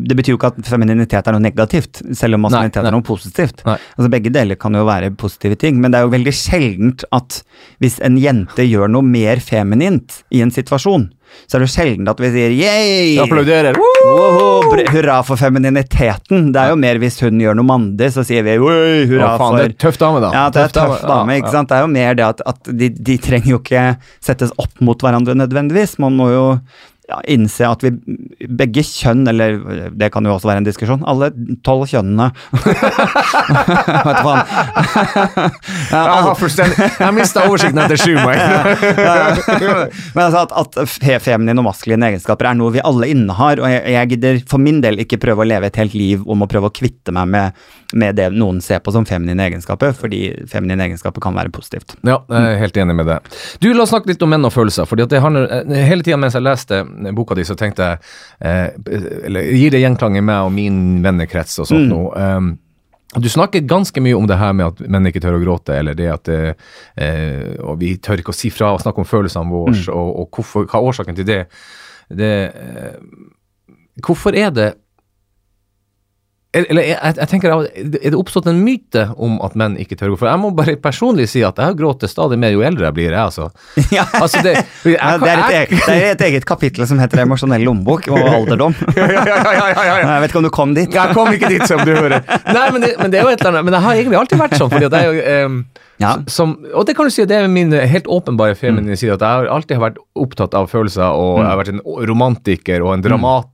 [0.08, 2.94] Det betyr jo ikke at femininitet er noe negativt, selv om maskulinitet Nei, nei.
[2.94, 3.66] er noe positivt.
[3.68, 3.78] Nei.
[3.98, 7.42] Altså Begge deler kan jo være positive ting, men det er jo veldig sjeldent at
[7.84, 11.10] hvis en jente gjør noe mer feminint i en situasjon,
[11.46, 13.18] så er det jo sjelden at vi sier yay!
[13.22, 13.78] applauderer.
[14.94, 16.50] Hurra for femininiteten.
[16.56, 19.38] Det er jo mer hvis hun gjør noe mandig, så sier vi «Oi, hurra Å,
[19.42, 20.32] faen, det for er tøff dame, da.
[20.36, 21.72] ja, det er tøff dame, ikke sant.
[21.72, 23.86] Det er jo mer det at, at de, de trenger jo ikke
[24.24, 25.98] settes opp mot hverandre nødvendigvis.
[26.04, 26.46] Man må jo
[27.06, 27.92] ja, innse at vi
[28.50, 29.60] begge kjønn, eller
[29.94, 31.30] det kan jo også være en diskusjon, alle
[31.66, 32.32] tolv kjønnene
[34.06, 34.42] Vet du faen.
[37.06, 38.32] Jeg mista oversikten etter sju, må
[40.16, 43.82] men altså at, at feminine og maskuline egenskaper er noe vi alle innehar, og jeg,
[43.96, 46.70] jeg gidder for min del ikke prøve å leve et helt liv om å prøve
[46.70, 47.66] å kvitte meg med,
[47.98, 51.98] med det noen ser på som feminine egenskaper, fordi feminine egenskaper kan være positivt.
[52.08, 53.20] Ja, jeg er helt enig med det.
[53.64, 54.88] Du, La oss snakke litt om menn og følelser.
[54.90, 56.82] fordi at det handler, eh, Hele tida mens jeg leste
[57.16, 58.00] boka di, så tenkte jeg
[58.40, 62.04] eh, Eller gir det gjenklang i meg og min vennekrets og sånt nå.
[62.16, 62.54] Um,
[63.16, 65.96] du snakker ganske mye om det her med at menn ikke tør å gråte, eller
[65.96, 69.76] det at eh, og vi tør ikke å si fra og snakke om følelsene våre,
[69.94, 71.42] og, og hvorfor, hva er årsaken til det.
[72.12, 72.98] det eh,
[74.04, 74.74] hvorfor er det
[76.56, 80.16] eller jeg, jeg, tenker, Er det oppstått en myte om at menn ikke tør å
[80.16, 80.20] gå?
[80.24, 83.12] For jeg må bare personlig si at jeg gråter stadig mer jo eldre jeg blir.
[83.12, 83.50] jeg altså.
[83.96, 84.06] Ja.
[84.20, 87.24] Altså, det, jeg, Ja, det, er et eget, det er et eget kapittel som heter
[87.24, 88.76] Emosjonell lommebok og alderdom.
[89.00, 89.96] ja, ja, ja, ja, ja, ja.
[90.00, 91.00] Jeg vet ikke om du kom dit.
[91.00, 92.22] Jeg kom ikke dit, som du hører.
[92.50, 94.42] Nei, men det, men det er jo et eller annet Men jeg har egentlig alltid
[94.42, 94.72] vært sånn.
[94.74, 95.60] fordi at jeg ehm,
[96.02, 96.18] Ja.
[96.28, 99.16] som, Og det kan du si, det er min helt åpenbare feminine side.
[99.16, 102.96] At jeg har alltid vært opptatt av følelser, og jeg har vært en romantiker og
[102.98, 103.52] en dramat...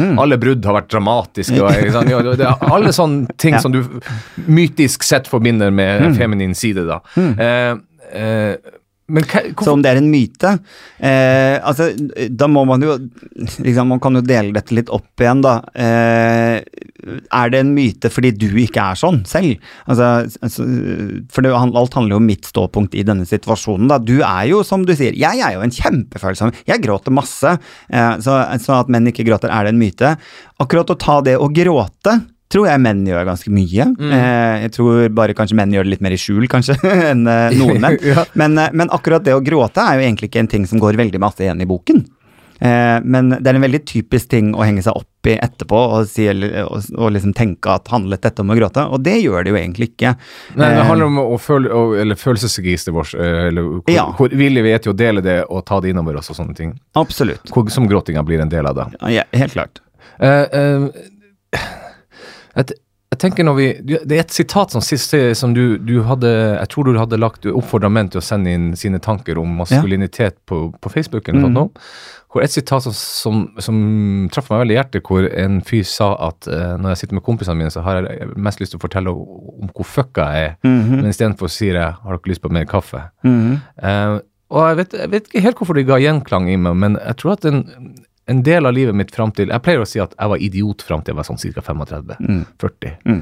[0.00, 0.16] Mm.
[0.20, 1.56] Alle brudd har vært dramatiske.
[1.60, 2.10] Og, sånn.
[2.12, 3.62] Ja, det er alle sånne ting Ja.
[3.62, 3.82] som du
[4.46, 6.18] mytisk sett forbinder med mm.
[6.18, 6.86] feminin side.
[6.88, 7.00] da.
[7.16, 7.72] Eh,
[8.14, 8.79] eh, men
[9.10, 10.52] hva, Så om det er en myte
[10.98, 11.90] eh, altså,
[12.30, 12.96] Da må man jo
[13.64, 15.58] liksom, Man kan jo dele dette litt opp igjen, da.
[15.74, 19.60] Eh, er det en myte fordi du ikke er sånn selv?
[19.90, 20.08] Altså,
[20.44, 20.66] altså,
[21.32, 23.88] for det, alt handler jo om mitt ståpunkt i denne situasjonen.
[23.90, 24.00] Da.
[24.00, 27.56] Du er jo, som du sier, jeg er jo en kjempefølsom Jeg gråter masse.
[27.88, 30.14] Eh, så, så at menn ikke gråter, er det en myte?
[30.60, 32.20] Akkurat å ta det å gråte
[32.50, 33.88] tror jeg menn gjør ganske mye.
[34.10, 36.78] Eh, jeg tror bare kanskje menn gjør det litt mer i skjul, kanskje,
[37.12, 38.00] enn eh, noen menn.
[38.04, 38.26] Ja.
[38.38, 40.98] Men, eh, men akkurat det å gråte er jo egentlig ikke en ting som går
[41.00, 42.02] veldig masse igjen i boken.
[42.60, 46.08] Eh, men det er en veldig typisk ting å henge seg opp i etterpå og,
[46.10, 49.54] si, og, og liksom tenke at handlet dette om å gråte, og det gjør det
[49.54, 50.12] jo egentlig ikke.
[50.60, 51.70] Nei, det handler om å føle,
[52.02, 54.08] eller følelsesregisteret vårt, eller hvor, Ja.
[54.16, 56.56] hvor villig vi er til å dele det og ta det innover oss og sånne
[56.58, 56.74] ting.
[57.00, 57.48] Absolutt.
[57.52, 58.90] Hvor, som gråtinga blir en del av det.
[59.14, 59.80] Ja, helt klart.
[60.20, 61.06] Uh, eh,
[62.56, 62.76] jeg,
[63.10, 66.70] jeg tenker når vi Det er et sitat som, sist, som du, du hadde Jeg
[66.72, 70.68] tror du hadde lagt oppfordra menn til å sende inn sine tanker om maskulinitet på,
[70.80, 71.28] på Facebook.
[71.28, 71.66] eller noe sånt nå.
[72.30, 73.78] Hvor et sitat som, som, som
[74.30, 77.24] traff meg veldig i hjertet, hvor en fyr sa at uh, når jeg sitter med
[77.26, 80.52] kompisene mine, så har jeg mest lyst til å fortelle om hvor fucka jeg er,
[80.62, 83.02] men istedenfor sier jeg 'har dere lyst på mer kaffe'?
[83.26, 83.56] Mm -hmm.
[83.82, 86.96] uh, og jeg vet, jeg vet ikke helt hvorfor det ga gjenklang i meg, men
[86.98, 87.60] jeg tror at en,
[88.30, 90.84] en del av livet mitt fram til Jeg pleier å si at jeg var idiot
[90.86, 91.64] fram til jeg var sånn ca.
[91.66, 92.96] 35-40.
[93.08, 93.20] Mm.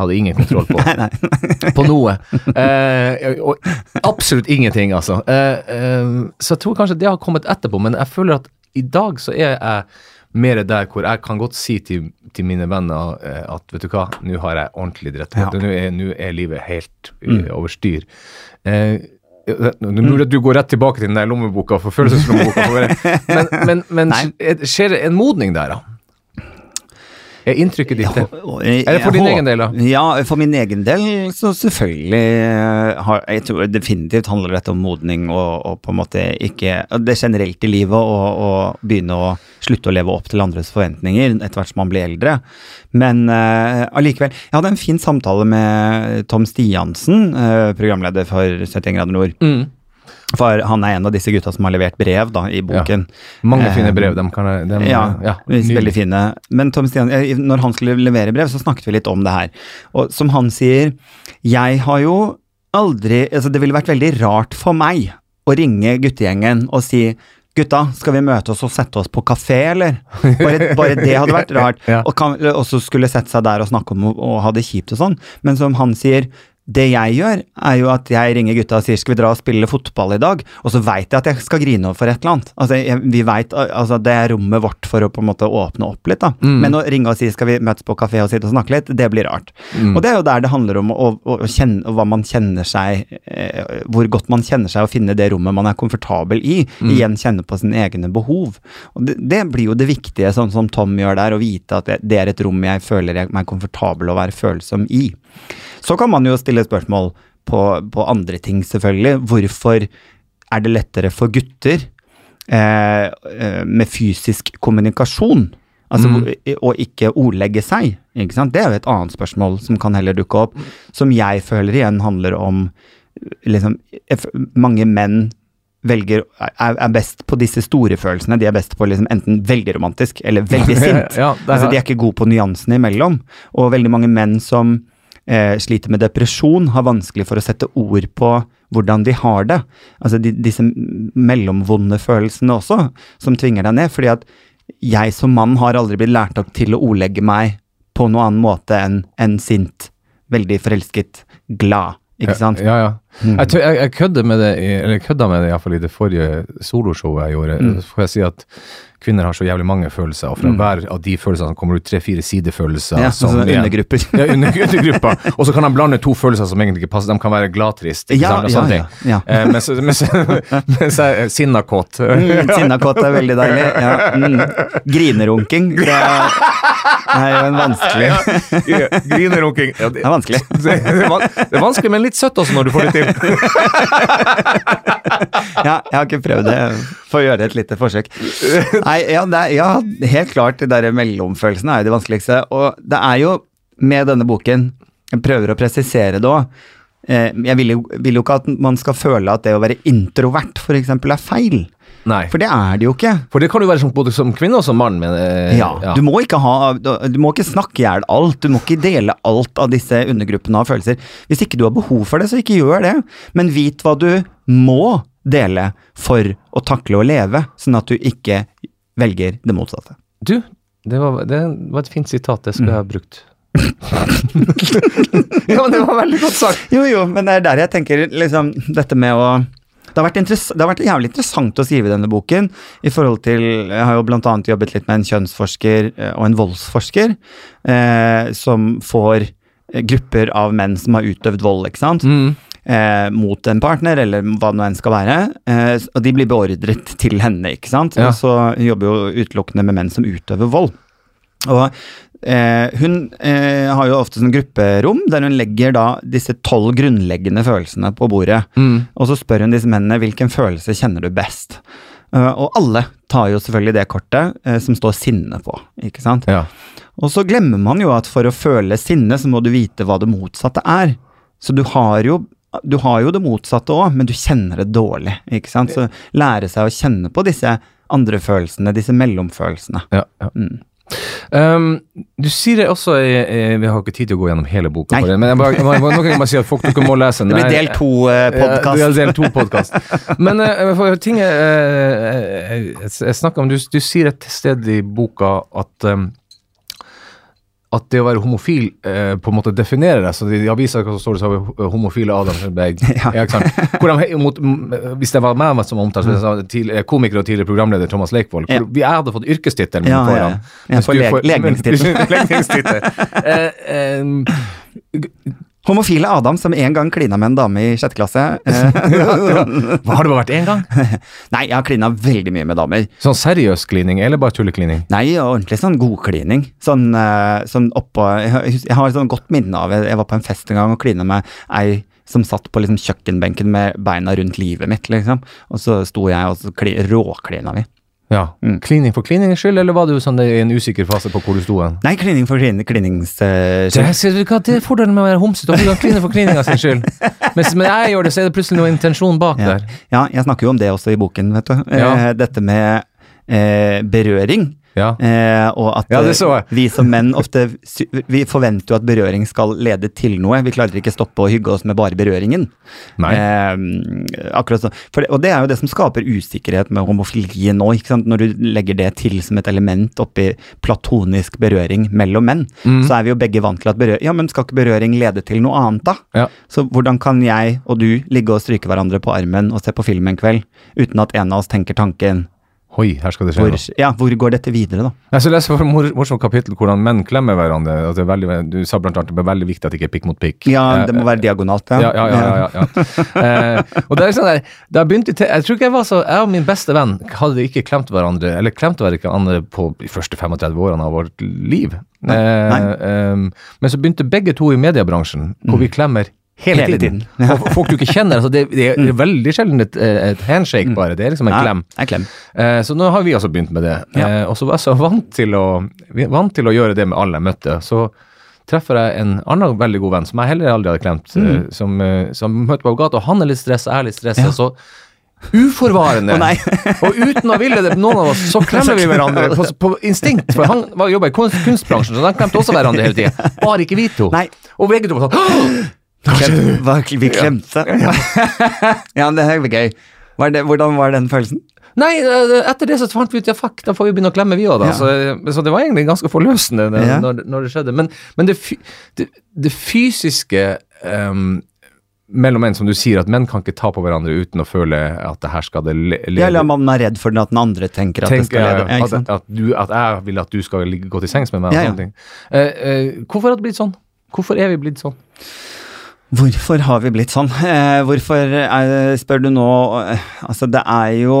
[0.00, 1.72] Hadde ingen kontroll på, Nei, nei.
[1.76, 2.16] på noe.
[2.54, 3.66] Eh, og
[4.06, 5.20] absolutt ingenting, altså.
[5.28, 8.84] Eh, eh, så jeg tror kanskje det har kommet etterpå, men jeg føler at i
[8.86, 9.84] dag så er jeg
[10.30, 13.90] mer der hvor jeg kan godt si til, til mine venner eh, at vet du
[13.90, 15.34] hva, nå har jeg ordentlig dritt.
[15.40, 15.48] Ja.
[15.50, 17.48] Nå, er, er livet helt mm.
[17.56, 18.06] over styr.
[18.68, 19.00] Eh,
[19.80, 22.66] nå er mulig at du går rett tilbake til den der lommeboka for følelseslommeboka,
[23.36, 25.80] men, men, men er- skjer det en modning der, da?
[27.50, 28.24] Er inntrykket ditt det?
[28.86, 29.68] Er det for din egen del, da?
[29.86, 31.04] Ja, for min egen del
[31.36, 36.00] så selvfølgelig eh, har Jeg tror definitivt handler dette om modning og, og på en
[36.00, 40.70] måte ikke Det generelt i livet å begynne å slutte å leve opp til andres
[40.72, 42.38] forventninger etter hvert som man blir eldre.
[42.96, 49.14] Men allikevel Jeg hadde en fin samtale med Tom Stiansen, uh, programleder for 71 grader
[49.14, 49.36] nord.
[49.44, 49.68] Mm.
[50.38, 53.06] For han er en av disse gutta som har levert brev da, i boken.
[53.42, 54.14] Mange Eh, fine brev.
[54.18, 56.20] Dem kan dem, Ja, ja veldig fine.
[56.50, 59.50] Men Tom Stian, når han skulle levere brev, så snakket vi litt om det her.
[59.94, 60.94] Og som han sier,
[61.42, 62.16] jeg har jo
[62.72, 65.08] aldri altså Det ville vært veldig rart for meg
[65.48, 67.16] å ringe guttegjengen og si
[67.58, 69.96] Gutta, skal vi møte oss og sette oss på kafé, eller?
[70.38, 71.80] Bare, bare det hadde vært rart.
[71.90, 71.98] Ja.
[72.06, 74.62] Og, kan, og så skulle sette seg der og snakke om å, å ha det
[74.68, 75.16] kjipt og sånn.
[75.42, 76.28] Men som han sier,
[76.70, 79.38] Det jeg gjør, er jo at jeg ringer gutta og sier skal vi dra og
[79.40, 82.20] spille fotball i dag, og så veit jeg at jeg skal grine over for et
[82.20, 82.52] eller annet.
[82.54, 85.88] Altså, jeg, vi vet, altså Det er rommet vårt for å på en måte åpne
[85.88, 86.30] opp litt, da.
[86.38, 86.58] Mm.
[86.62, 88.92] Men å ringe og si skal vi møtes på kafé og sitte og snakke litt,
[89.00, 89.50] det blir rart.
[89.72, 89.94] Mm.
[89.96, 92.68] Og det er jo der det handler om å, å, å kjenne hva man kjenner
[92.68, 96.60] seg eh, Hvor godt man kjenner seg, og finne det rommet man er komfortabel i.
[96.78, 96.92] Mm.
[96.94, 98.60] Igjen kjenne på sine egne behov.
[98.94, 101.90] Og det, det blir jo det viktige, sånn som Tom gjør der, å vite at
[101.90, 105.08] det, det er et rom jeg føler jeg meg komfortabel å være følsom i.
[105.80, 107.12] Så kan man jo stille spørsmål
[107.48, 107.60] på,
[107.92, 109.18] på andre ting, selvfølgelig.
[109.30, 109.86] Hvorfor
[110.52, 111.86] er det lettere for gutter
[112.50, 115.48] eh, eh, med fysisk kommunikasjon?
[115.90, 116.28] Altså, Mm.
[116.62, 117.96] Og ikke ordlegge seg.
[118.14, 118.52] Ikke sant?
[118.54, 120.54] Det er jo et annet spørsmål som kan heller dukke opp,
[120.94, 122.68] som jeg føler igjen handler om
[123.44, 123.74] liksom,
[124.54, 125.32] Mange menn
[125.82, 128.36] velger, er, er best på disse store følelsene.
[128.38, 131.16] De er best på liksom enten veldig romantisk eller veldig sint.
[131.18, 133.18] Ja, er- altså, de er ikke gode på nyansene imellom.
[133.58, 134.76] Og veldig mange menn som
[135.30, 138.32] eh, sliter med depresjon, har vanskelig for å sette ord på
[138.74, 139.60] hvordan de har det.
[140.02, 140.62] Altså de, disse
[141.18, 142.78] mellomvonde følelsene også,
[143.22, 143.90] som tvinger deg ned.
[143.94, 144.24] fordi at
[144.86, 147.56] jeg som mann har aldri blitt lært opp til å ordlegge meg
[147.98, 149.88] på noen annen måte enn en sint,
[150.30, 151.24] veldig forelsket,
[151.58, 151.96] glad.
[152.20, 152.60] Ikke sant?
[152.60, 152.88] Ja, ja.
[153.24, 153.38] Mm.
[153.40, 155.80] Jeg, tø- jeg, jeg kødda med det, i- eller jeg kødda med det iallfall i
[155.82, 156.28] det forrige
[156.62, 157.56] soloshowet jeg gjorde.
[157.64, 157.74] Mm.
[157.80, 158.44] Så får jeg si at
[159.00, 162.20] kvinner har så jævlig mange følelser, og fra hver av de følelsene kommer ut tre-fire
[162.24, 163.00] sidefølelser.
[163.00, 164.02] Ja, som sånne er- undergrupper.
[164.18, 165.16] Ja, under, undergrupper.
[165.36, 167.12] Og så kan de blande to følelser som egentlig ikke passer.
[167.14, 169.20] De kan være gladtrist, Ja, ja, sånne ja, ja.
[169.26, 170.02] Eh, mens, mens,
[170.80, 172.00] mens jeg er sinnakåt.
[172.04, 173.64] Mm, Sinnakåt er veldig deilig.
[173.80, 173.94] Ja.
[174.20, 174.40] Mm.
[174.90, 176.36] Grinerunking, det er,
[177.16, 178.10] er jo en vanskelig
[178.68, 179.72] Ja, Grinerunking.
[179.80, 180.40] Ja, Det er vanskelig.
[180.64, 183.06] det, er van- det er vanskelig, men litt søtt også når du får det til.
[185.60, 186.56] Ja, jeg har ikke prøvd det.
[187.10, 188.10] Får gjøre et lite forsøk.
[188.88, 189.70] Nei, ja, det er, ja
[190.12, 192.42] helt klart, de der mellomfølelsene er jo det vanskeligste.
[192.54, 193.38] Og det er jo
[193.80, 194.70] med denne boken
[195.10, 196.46] Jeg prøver å presisere det òg.
[197.08, 199.80] Eh, jeg vil jo, vil jo ikke at man skal føle at det å være
[199.88, 200.90] introvert f.eks.
[200.92, 201.62] er feil.
[202.08, 202.22] Nei.
[202.32, 203.12] For det er det jo ikke.
[203.32, 205.00] For det kan jo være som, både som kvinne og som mann.
[205.02, 208.40] Men, eh, Ja, Du må ikke ha Du må ikke snakke i hjel alt.
[208.40, 210.96] Du må ikke dele alt av disse undergruppene av følelser.
[211.28, 212.94] Hvis ikke du har behov for det, så ikke gjør det.
[213.34, 218.44] Men vit hva du må dele for å takle å leve, sånn at du ikke
[219.00, 219.96] velger det motsatte.
[220.20, 220.40] Du,
[220.84, 221.40] det var, det
[221.72, 222.44] var et fint sitat.
[222.44, 223.24] Det skulle jeg ha brukt.
[225.50, 226.68] ja, men det var veldig godt sagt.
[226.72, 229.30] Jo, jo, men det er der jeg tenker liksom Dette med å
[229.90, 232.50] det har, vært det har vært jævlig interessant å skrive denne boken.
[232.86, 234.34] i forhold til, Jeg har jo bl.a.
[234.46, 237.16] jobbet litt med en kjønnsforsker eh, og en voldsforsker,
[237.66, 242.06] eh, som får eh, grupper av menn som har utøvd vold, ikke sant.
[242.06, 242.36] Mm.
[242.64, 245.16] Eh, mot en partner, eller hva det nå enn skal være.
[245.50, 247.98] Eh, og de blir beordret til henne, ikke sant.
[248.00, 248.10] Ja.
[248.10, 250.72] Og så jobber jo utelukkende med menn som utøver vold.
[251.48, 251.62] Og
[252.22, 257.44] eh, hun eh, har jo ofte sånn grupperom der hun legger da disse tolv grunnleggende
[257.46, 258.42] følelsene på bordet.
[258.60, 258.90] Mm.
[258.94, 261.60] Og så spør hun disse mennene hvilken følelse kjenner du best.
[262.12, 265.54] Eh, og alle tar jo selvfølgelig det kortet eh, som står sinne på,
[265.86, 266.26] ikke sant.
[266.30, 266.44] Ja.
[267.00, 269.96] Og så glemmer man jo at for å føle sinne, så må du vite hva
[270.00, 270.96] det motsatte er.
[271.40, 272.20] Så du har jo,
[272.62, 275.18] du har jo det motsatte òg, men du kjenner det dårlig.
[275.30, 275.74] ikke sant?
[275.74, 275.86] Så
[276.16, 277.58] lære seg å kjenne på disse
[277.90, 279.86] andre følelsene, disse mellomfølelsene.
[279.94, 280.32] Ja, ja.
[280.34, 280.60] Mm.
[281.30, 281.66] Um,
[282.18, 284.72] du sier det også jeg, jeg, Vi har ikke tid til å gå gjennom hele
[284.74, 287.30] boka, det, men jeg bare, jeg må, jeg si at folk dere må lese den.
[287.30, 288.72] Det blir del Ja, to-podkast.
[288.74, 289.76] det ja, del to-podkast.
[290.18, 294.80] Men uh, for ting eh, jeg, jeg snakker om, du, du sier et sted i
[294.82, 296.10] boka at um,
[297.72, 300.14] at det å være homofil eh, på en måte definerer deg.
[300.18, 302.80] Så I avisa står det så homofile Adam Sølberg.
[302.98, 303.12] Ja.
[303.14, 304.94] Ja.
[304.98, 308.48] hvis det var meg som omtalte, så tidlig- komiker og tidligere programleder Thomas Leikvoll.
[308.50, 308.58] Ja.
[308.66, 310.30] vi- Jeg hadde fått yrkestittelen Ja, ja, foran.
[310.30, 310.74] ja.
[310.74, 311.94] Mens får leg- legningstittel.
[312.16, 312.82] legningstittel.
[313.20, 315.00] Eh, eh,
[315.70, 318.24] Homofile Adam som en gang klina med en dame i sjette klasse.
[318.50, 320.62] Eh, hva har det bare vært én gang?
[321.34, 322.86] Nei, jeg har klina veldig mye med damer.
[323.02, 324.82] Sånn seriøs klining, eller bare tulleklining?
[324.92, 326.44] Nei, ordentlig sånn godklining.
[326.62, 330.08] Sånn, eh, sånn oppå Jeg, har- jeg har et sånn godt minne av Jeg var
[330.10, 333.76] på en fest en gang og klina med ei som satt på liksom kjøkkenbenken med
[333.86, 335.20] beina rundt livet mitt, liksom.
[335.54, 337.62] Og så sto jeg og råklina vi.
[338.10, 338.24] Ja.
[338.42, 338.58] Mm.
[338.60, 341.44] Klining for kliningens skyld, eller var du sånn i en usikker fase på hvor du
[341.44, 341.76] sto hen?
[341.86, 343.12] Nei, klining for klin, klinings...
[343.20, 344.16] skyld.
[344.18, 346.58] Det, hva, det er fordelen med å være homsete, du kan kline for klininga sin
[346.58, 346.88] skyld.
[347.38, 349.54] Mens når jeg gjør det, så er det plutselig noe intensjon bak ja.
[349.54, 349.82] der.
[349.94, 351.62] ja, jeg snakker jo om det også i boken, vet du.
[351.70, 351.92] Ja.
[351.92, 352.82] Eh, dette med
[353.30, 354.50] eh, berøring.
[354.78, 354.92] Ja.
[355.02, 357.48] Eh, og at Ja, det eh, vi som menn ofte
[358.06, 360.38] Vi forventer jo at berøring skal lede til noe.
[360.46, 362.46] Vi klarer ikke stoppe å hygge oss med bare berøringen.
[363.00, 364.70] Eh, akkurat så.
[364.94, 367.72] Det, og det er jo det som skaper usikkerhet med homofili nå.
[367.74, 368.06] ikke sant?
[368.10, 370.30] Når du legger det til som et element oppi
[370.62, 372.82] platonisk berøring mellom menn, Mm.
[372.86, 375.22] så er vi jo begge vant til at berøring Ja, men skal ikke berøring lede
[375.24, 375.94] til noe annet, da?
[376.14, 376.26] Ja.
[376.48, 379.84] Så hvordan kan jeg og du ligge og stryke hverandre på armen og se på
[379.84, 380.44] film en kveld,
[380.78, 382.26] uten at en av oss tenker tanken
[382.78, 383.74] Oi, her skal det skje hvor, noe.
[383.80, 384.90] ja, hvor går dette videre, da?
[385.16, 387.74] Jeg så leser et mor morsomt kapittel hvordan menn klemmer hverandre.
[387.90, 389.80] At det er veldig, du sa blant annet at det er veldig viktig at det
[389.80, 390.46] ikke er pikk mot pikk.
[390.52, 391.80] Ja, Eh, det må være diagonalt, ja.
[391.82, 392.30] Ja, ja, ja.
[392.38, 392.84] ja, ja,
[393.26, 395.98] eh, og det er sånn der, da begynte til, jeg tror ikke jeg var så,
[396.06, 400.16] jeg og min beste venn hadde ikke klemt hverandre, eller klemt hverandre på de første
[400.20, 401.74] 35 årene av vårt liv.
[402.06, 402.60] Nei, Eh, nei.
[402.86, 403.26] ehm,
[403.60, 406.08] men så begynte begge to i mediebransjen, hvor vi klemmer
[406.40, 406.98] hele, Hele tiden.
[407.04, 407.30] tiden.
[407.34, 410.96] og folk du ikke kjenner, altså det, det er veldig sjelden et, et handshake bare,
[410.96, 411.64] det er liksom en Ja, klem.
[411.78, 412.06] en klem.
[412.34, 413.74] Eh, så nå har vi også begynt med det.
[413.96, 414.08] Ja.
[414.08, 415.44] Eh, og så var jeg så vant til, å,
[416.12, 417.58] vant til å gjøre det med alle jeg møtte.
[417.66, 417.86] Så
[418.50, 421.76] treffer jeg en annen veldig god venn som jeg heller aldri hadde klemt, eh, som,
[421.84, 424.30] eh, som møtte meg på gata, og han er litt stressa, jeg er litt stressa.
[424.30, 424.32] Ja.
[424.34, 424.48] Så
[425.36, 426.32] uforvarende, nei.
[426.84, 430.32] og uten å ville det, noen av oss, så klemmer vi hverandre på, på instinkt.
[430.36, 433.30] For han var jobba i kunst, kunstbransjen, så de klemte også hverandre hele tida.
[433.42, 434.08] Bare ikke vi to.
[434.14, 434.26] Nei.
[434.58, 435.68] Og begge to var sånn
[436.08, 437.64] «Åh!» Klem, hva, vi klemte.
[438.98, 439.72] Ja, men det er gøy.
[440.20, 441.42] Var det, hvordan var den følelsen?
[441.78, 444.14] Nei, eh, etter det så fant vi ut ja, fuck, da får vi begynne å
[444.14, 444.72] klemme vi òg, da.
[444.72, 444.78] Ja.
[444.78, 446.98] Så, så det var egentlig ganske forløsende det, Ja.
[447.02, 447.76] når, når det skjedde.
[447.76, 448.36] Men, men det,
[448.98, 449.06] det,
[449.46, 450.42] det fysiske
[450.82, 451.38] um,
[452.10, 454.78] mellom menn, som du sier, at menn kan ikke ta på hverandre uten å føle
[454.98, 457.70] at det her skal det leve Ja, eller man er redd for at den andre
[457.70, 458.66] tenker at det skal jeg.
[458.66, 461.54] Ja, at, at, du, at jeg vil at du skal gå til sengs med meg.
[461.54, 461.70] Og ja.
[461.70, 461.94] sånne ting.
[462.34, 463.72] Uh, uh, hvorfor har det blitt sånn?
[464.10, 464.98] Hvorfor er vi blitt sånn?
[466.10, 467.28] Hvorfor har vi blitt sånn?
[467.30, 468.32] Eh, hvorfor
[468.98, 469.50] spør du nå
[469.84, 471.18] eh, Altså, det er jo